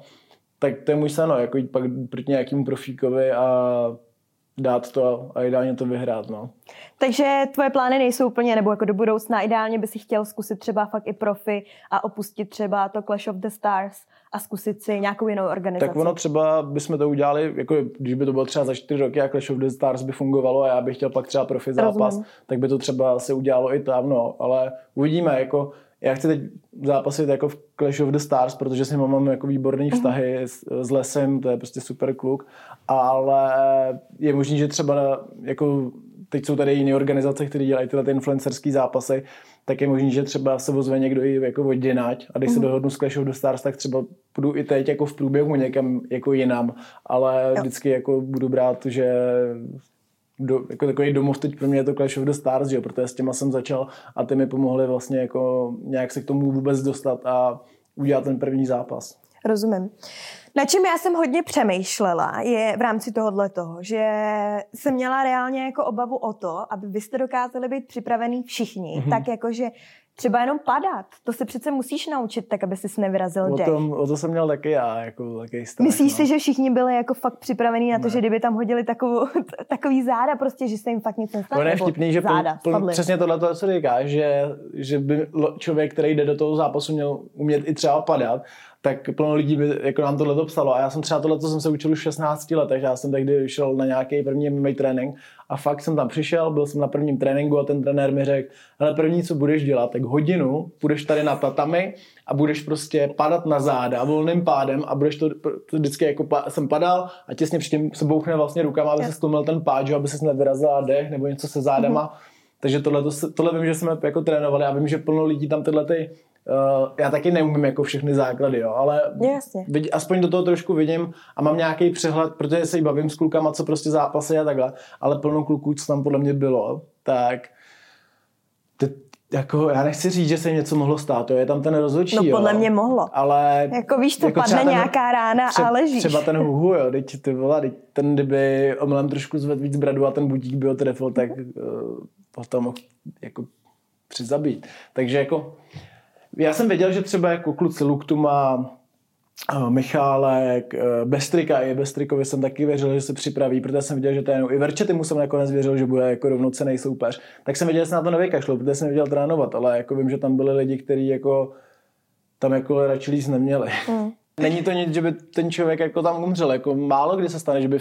[0.60, 3.97] tak to je můj sen, no, jako jít pak proti nějakému profíkovi a
[4.58, 6.30] dát to a ideálně to vyhrát.
[6.30, 6.49] No.
[6.99, 10.86] Takže tvoje plány nejsou úplně, nebo jako do budoucna ideálně by si chtěl zkusit třeba
[10.86, 13.97] fakt i profi a opustit třeba to Clash of the Stars
[14.32, 15.88] a zkusit si nějakou jinou organizaci.
[15.88, 19.22] Tak ono třeba bychom to udělali, jako když by to bylo třeba za čtyři roky
[19.22, 21.95] a Clash of the Stars by fungovalo a já bych chtěl pak třeba profi zápas,
[21.95, 22.26] Rozumím.
[22.45, 25.72] tak by to třeba se udělalo i tam, no, ale uvidíme, jako
[26.02, 26.41] já chci teď
[26.84, 29.95] zápasit jako v Clash of the Stars, protože s ním mám jako výborný mhm.
[29.95, 30.47] vztahy mm.
[30.47, 32.47] s, s Lesem, to je prostě super kluk,
[32.88, 33.54] ale
[34.20, 35.91] je možný, že třeba jako
[36.30, 39.24] teď jsou tady jiné organizace, které dělají tyhle ty influencerské zápasy,
[39.66, 42.54] tak je možný, že třeba se ozve někdo i jako odděnať a když mm.
[42.54, 42.68] se mhm.
[42.68, 44.04] dohodnu s Clash of the Stars, tak třeba
[44.36, 46.76] budu i teď jako v průběhu někam jako jinam,
[47.06, 47.56] ale jo.
[47.60, 49.14] vždycky jako budu brát, že
[50.42, 52.82] do, jako takový domov teď pro mě je to Clash of the Stars, že jo,
[52.82, 56.52] protože s těma jsem začal a ty mi pomohli vlastně jako nějak se k tomu
[56.52, 57.60] vůbec dostat a
[57.96, 59.22] udělat ten první zápas.
[59.46, 59.89] Rozumím.
[60.56, 64.06] Na čem já jsem hodně přemýšlela, je v rámci tohohle toho, že
[64.74, 69.10] jsem měla reálně jako obavu o to, aby vy jste dokázali být připravený všichni, mm-hmm.
[69.10, 69.70] tak jakože
[70.16, 71.05] třeba jenom padat.
[71.24, 73.66] To se přece musíš naučit, tak aby si nevyrazil o dech.
[73.66, 76.18] Tom, o to jsem měl taky já, jako taky strach, Myslíš no.
[76.18, 78.09] si, že všichni byli jako fakt připravení na to, ne.
[78.09, 79.28] že kdyby tam hodili takovou,
[79.68, 81.62] takový záda, prostě, že se jim fakt nic nestane?
[81.62, 85.28] Ono je vtipný, že záda, pl, pl, přesně tohle to, co říkáš, že, že by
[85.57, 88.41] člověk, který jde do toho zápasu, měl umět i třeba padat,
[88.82, 90.76] tak plno lidí by jako nám tohle psalo.
[90.76, 92.84] A já jsem třeba tohle, jsem se učil už v 16 letech.
[92.84, 95.16] Já jsem tehdy šel na nějaký první MMA trénink
[95.50, 98.50] a fakt jsem tam přišel, byl jsem na prvním tréninku a ten trenér mi řekl,
[98.80, 101.94] ale první, co budeš dělat, tak hodinu půjdeš tady na tatami
[102.28, 105.30] a budeš prostě padat na záda volným pádem a budeš to,
[105.70, 109.12] to vždycky jako pa, jsem padal a těsně předtím se bouchne vlastně rukama, aby se
[109.12, 112.04] stlumil ten pád, aby se nevyrazila dech nebo něco se zádama.
[112.08, 112.42] Mm-hmm.
[112.60, 115.64] Takže tohle, to, tohle vím, že jsme jako trénovali a vím, že plno lidí tam
[115.64, 116.10] tyhle ty
[116.50, 119.02] Uh, já taky neumím jako všechny základy, jo, ale
[119.34, 119.66] Jasně.
[119.68, 123.16] Vid, aspoň do toho trošku vidím a mám nějaký přehled, protože se jí bavím s
[123.16, 127.50] klukama, co prostě zápasy a takhle, ale plno kluků, co tam podle mě bylo, tak
[128.78, 128.89] te,
[129.34, 132.16] jako, já nechci říct, že se jim něco mohlo stát, to je tam ten rozhodčí,
[132.16, 133.10] No podle jo, mě mohlo.
[133.14, 133.70] Ale...
[133.74, 136.00] Jako víš, to jako padne ten, nějaká rána tře, a ležíš.
[136.00, 140.06] Třeba ten huhu, jo, teď ty vole, teď ten kdyby omylem trošku zvedl víc bradu
[140.06, 141.44] a ten budík by ho trefil, tak uh,
[142.32, 142.78] potom mohl
[143.22, 143.46] jako
[144.08, 144.68] přizabít.
[144.94, 145.56] Takže jako
[146.38, 148.72] já jsem věděl, že třeba jako kluci Luktuma,
[149.70, 150.74] Michálek,
[151.06, 154.44] Bestrika, i Bestrikovi jsem taky věřil, že se připraví, protože jsem viděl, že to je
[154.52, 157.22] i Verčety mu jsem nakonec věřil, že bude jako rovnocený soupeř.
[157.44, 160.10] Tak jsem věděl, že se na to nevykašlo, protože jsem viděl trénovat, ale jako vím,
[160.10, 161.54] že tam byli lidi, kteří jako
[162.40, 163.70] tam jako radši líst neměli.
[163.90, 164.12] Mm.
[164.40, 167.62] Není to nic, že by ten člověk jako tam umřel, jako málo kdy se stane,
[167.62, 167.80] že by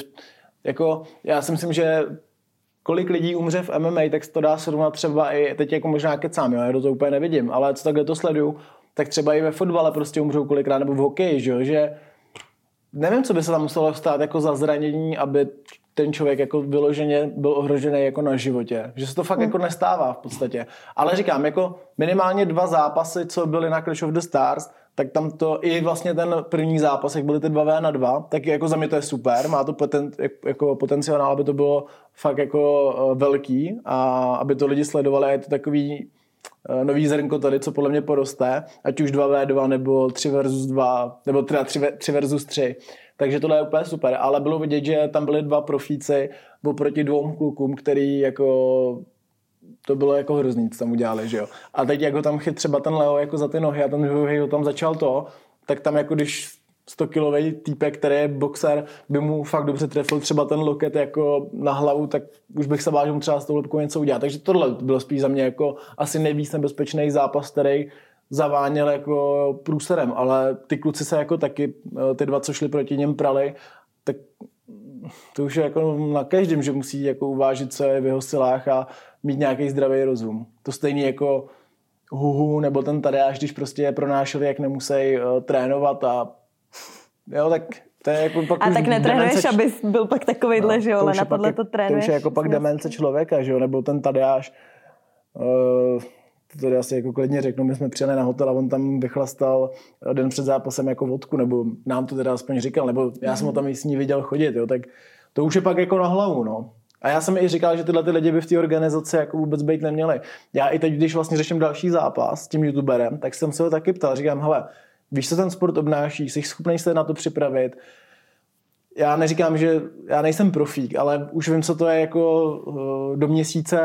[0.65, 2.05] jako já si myslím, že
[2.91, 6.53] kolik lidí umře v MMA, tak to dá srovnat třeba i, teď jako možná kecám,
[6.53, 8.57] jo, já to úplně nevidím, ale co takhle to sleduju,
[8.95, 11.95] tak třeba i ve fotbale prostě umřou kolikrát, nebo v hokeji, že, že
[12.93, 15.49] nevím, co by se tam muselo stát jako za zranění, aby
[15.95, 18.93] ten člověk jako vyloženě byl ohrožený jako na životě.
[18.97, 19.49] Že se to fakt hmm.
[19.49, 20.67] jako nestává v podstatě.
[20.97, 24.71] Ale říkám, jako minimálně dva zápasy, co byly na Clash of the Stars,
[25.01, 28.47] tak tam to i vlastně ten první zápas, jak byly ty 2 na 2, tak
[28.47, 30.11] jako za mě to je super, má to poten,
[30.47, 31.85] jako potenciál, aby to bylo
[32.15, 36.11] fakt jako eh, velký a aby to lidi sledovali je to takový
[36.69, 41.21] eh, nový zrnko tady, co podle mě poroste, ať už 2v2 nebo 3 versus 2,
[41.27, 42.77] nebo teda 3, 3 versus 3.
[43.17, 46.31] Takže tohle je úplně super, ale bylo vidět, že tam byly dva profíci
[46.65, 49.05] oproti dvou klukům, který jako
[49.87, 51.47] to bylo jako hrozný, co tam udělali, že jo.
[51.75, 54.39] A teď jako tam chyt třeba ten Leo jako za ty nohy a ten druhý
[54.39, 55.27] ho tam začal to,
[55.67, 60.21] tak tam jako když 100 kilový týpek, který je boxer, by mu fakt dobře trefil
[60.21, 62.23] třeba ten loket jako na hlavu, tak
[62.59, 64.19] už bych se mu třeba s tou lepkou něco udělat.
[64.19, 67.91] Takže tohle bylo spíš za mě jako asi nejvíc nebezpečný zápas, který
[68.31, 71.75] zaváněl jako průserem, ale ty kluci se jako taky,
[72.17, 73.55] ty dva, co šli proti něm prali,
[74.05, 74.17] tak
[75.37, 78.69] to už je jako na každém, že musí jako uvážit, co je v jeho silách
[78.69, 78.87] a
[79.23, 80.47] mít nějaký zdravý rozum.
[80.63, 81.47] To stejný jako
[82.11, 86.29] Huhu nebo ten Tadeáš, když prostě je pronášeli, jak nemusí uh, trénovat a
[87.33, 87.63] jo, tak
[88.05, 89.49] to je jako pak A tak netrénuješ, demence...
[89.49, 92.05] aby byl pak takovejhle, no, že jo, ale na tohle to trénuješ.
[92.05, 94.53] To už je jako pak demence člověka, že jo, nebo ten Tadeáš,
[95.35, 96.03] uh,
[96.53, 99.71] to tady asi jako klidně řeknu, my jsme přijeli na hotel a on tam vychlastal
[100.13, 103.53] den před zápasem jako vodku, nebo nám to teda aspoň říkal, nebo já jsem ho
[103.53, 104.81] tam i s ní viděl chodit, jo, tak
[105.33, 106.71] to už je pak jako na hlavu, no.
[107.03, 109.63] A já jsem i říkal, že tyhle ty lidi by v té organizaci jako vůbec
[109.63, 110.21] být neměli.
[110.53, 113.71] Já i teď, když vlastně řeším další zápas s tím youtuberem, tak jsem se ho
[113.71, 114.17] taky ptal.
[114.17, 114.65] Říkám, hele,
[115.13, 117.77] víš, co ten sport obnáší, jsi schopný se na to připravit,
[118.97, 123.29] já neříkám, že já nejsem profík, ale už vím, co to je jako eh, do
[123.29, 123.81] měsíce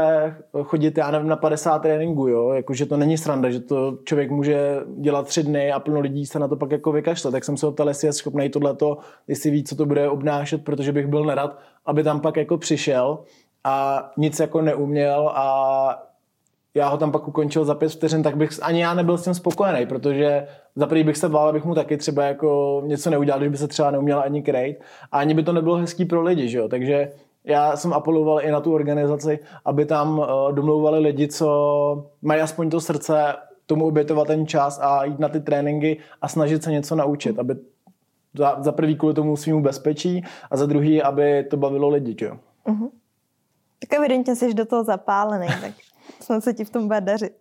[0.63, 4.32] chodit, já nevím, na 50 tréninku, jo, jako, že to není sranda, že to člověk
[4.32, 7.32] může dělat tři dny a plno lidí se na to pak jako vykašle.
[7.32, 8.97] Tak jsem se optal, jestli je schopný tohleto,
[9.28, 13.19] jestli ví, co to bude obnášet, protože bych byl nerad, aby tam pak jako přišel
[13.63, 16.01] a nic jako neuměl a
[16.75, 19.33] já ho tam pak ukončil za pět vteřin, tak bych ani já nebyl s tím
[19.33, 23.51] spokojený, protože za prvý bych se bál, abych mu taky třeba jako něco neudělal, když
[23.51, 24.81] by se třeba neuměl ani krejt
[25.11, 26.67] a ani by to nebylo hezký pro lidi, že jo?
[26.67, 27.11] takže
[27.45, 32.69] já jsem apeloval i na tu organizaci, aby tam uh, domlouvali lidi, co mají aspoň
[32.69, 33.33] to srdce
[33.65, 37.55] tomu obětovat ten čas a jít na ty tréninky a snažit se něco naučit, aby
[38.38, 42.38] za, za prvý kvůli tomu svýmu bezpečí a za druhý, aby to bavilo lidi, jo.
[42.65, 42.89] Uh-huh.
[43.79, 45.73] Tak evidentně jsi do toho zapálený, tak
[46.19, 47.33] snad se ti v tom bude dařit.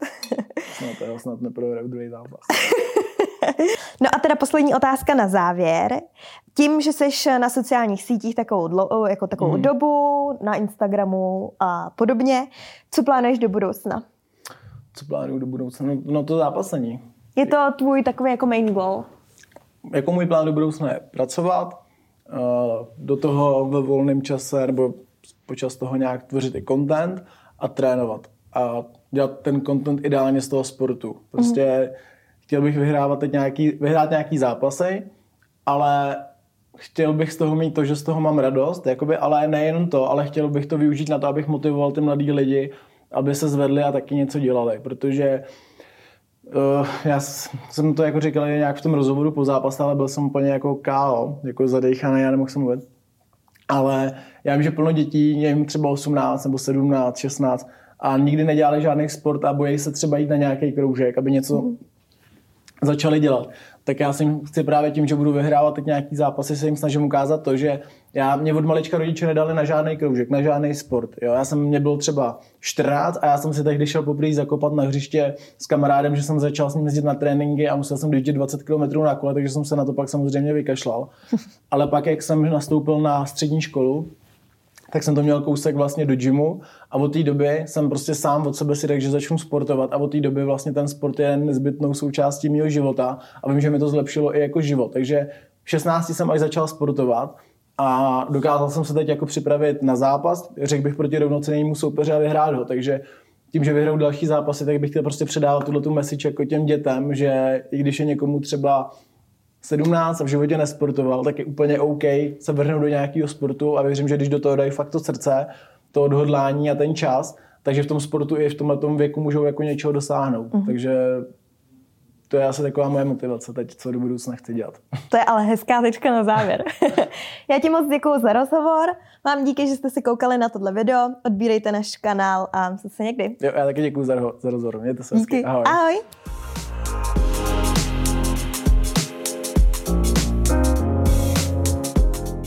[0.73, 2.41] snad, jo, snad neprohraju druhý zápas.
[4.01, 6.01] No a teda poslední otázka na závěr.
[6.55, 9.63] Tím, že jsi na sociálních sítích takovou, dlo, jako takovou hmm.
[9.63, 12.47] dobu, na Instagramu a podobně,
[12.91, 14.03] co plánuješ do budoucna?
[14.95, 15.87] Co plánuju do budoucna?
[15.87, 17.01] No, no to zápasení.
[17.37, 19.05] Je to tvůj takový jako main goal?
[19.93, 21.81] Jako můj plán do budoucna je pracovat,
[22.33, 24.95] uh, do toho ve volném čase nebo
[25.47, 27.25] počas toho nějak tvořit i content
[27.59, 28.27] a trénovat.
[28.55, 31.17] A dělat ten content ideálně z toho sportu.
[31.31, 31.97] Prostě mm.
[32.41, 35.03] chtěl bych vyhrávat teď nějaký, vyhrát nějaký zápasy,
[35.67, 36.17] ale
[36.77, 40.11] chtěl bych z toho mít to, že z toho mám radost, jakoby, ale nejenom to,
[40.11, 42.73] ale chtěl bych to využít na to, abych motivoval ty mladý lidi,
[43.13, 45.74] aby se zvedli a taky něco dělali, protože uh,
[47.05, 47.21] já
[47.71, 50.75] jsem to jako říkal nějak v tom rozhovoru po zápase, ale byl jsem úplně jako
[50.75, 52.89] kálo, jako zadejchaný, já nemohl jsem mluvit.
[53.69, 54.13] Ale
[54.45, 57.69] já vím, že plno dětí, je jim třeba 18 nebo 17, 16
[58.01, 61.63] a nikdy nedělali žádný sport a bojí se třeba jít na nějaký kroužek, aby něco
[61.63, 61.77] mm.
[62.83, 63.49] začali dělat
[63.85, 67.05] tak já si chci právě tím, že budu vyhrávat teď nějaký zápasy, se jim snažím
[67.05, 67.81] ukázat to, že
[68.15, 71.11] já mě od malička rodiče nedali na žádný kroužek, na žádný sport.
[71.23, 71.33] Jo?
[71.33, 74.83] Já jsem, mě byl třeba 14 a já jsem si tehdy šel poprvé zakopat na
[74.83, 78.27] hřiště s kamarádem, že jsem začal s ním jezdit na tréninky a musel jsem dojít
[78.27, 81.09] 20 km na kole, takže jsem se na to pak samozřejmě vykašlal.
[81.71, 84.11] Ale pak, jak jsem nastoupil na střední školu,
[84.95, 88.47] tak jsem to měl kousek vlastně do gymu a od té doby jsem prostě sám
[88.47, 91.37] od sebe si řekl, že začnu sportovat a od té doby vlastně ten sport je
[91.37, 94.93] nezbytnou součástí mého života a vím, že mi to zlepšilo i jako život.
[94.93, 95.29] Takže
[95.65, 97.37] v 16 jsem až začal sportovat
[97.79, 102.19] a dokázal jsem se teď jako připravit na zápas, řekl bych proti rovnocennému soupeři a
[102.19, 103.01] vyhrát ho, takže
[103.53, 106.67] tím, že vyhraju další zápasy, tak bych chtěl prostě předávat tuhle tu message jako těm
[106.67, 108.91] dětem, že i když je někomu třeba
[109.65, 112.03] 17 a v životě nesportoval, tak je úplně OK
[112.41, 115.47] se vrhnout do nějakého sportu a věřím, že když do toho dají fakt to srdce,
[115.93, 119.63] to odhodlání a ten čas, takže v tom sportu i v tomhle věku můžou jako
[119.63, 120.53] něčeho dosáhnout.
[120.53, 120.67] Mm-hmm.
[120.67, 120.99] Takže
[122.29, 124.79] to je asi taková moje motivace teď, co do budoucna chci dělat.
[125.11, 126.65] To je ale hezká tečka na závěr.
[127.51, 128.89] Já ti moc děkuji za rozhovor.
[129.25, 131.11] Vám díky, že jste si koukali na tohle video.
[131.27, 133.37] Odbírejte náš kanál a se někdy.
[133.43, 134.81] Jo, já taky děkuji za, za rozhovor.
[134.81, 135.45] Mějte se hezky.
[135.45, 135.65] Ahoj.
[135.67, 136.44] Ahoj.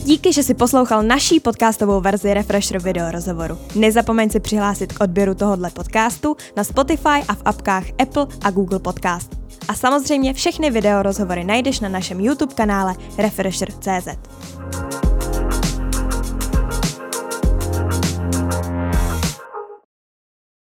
[0.08, 3.58] Díky, že si poslouchal naší podcastovou verzi Refresher video rozhovoru.
[3.74, 8.78] Nezapomeň si přihlásit k odběru tohoto podcastu na Spotify a v apkách Apple a Google
[8.78, 9.30] Podcast.
[9.68, 14.08] A samozřejmě všechny video rozhovory najdeš na našem YouTube kanále Refresher.cz.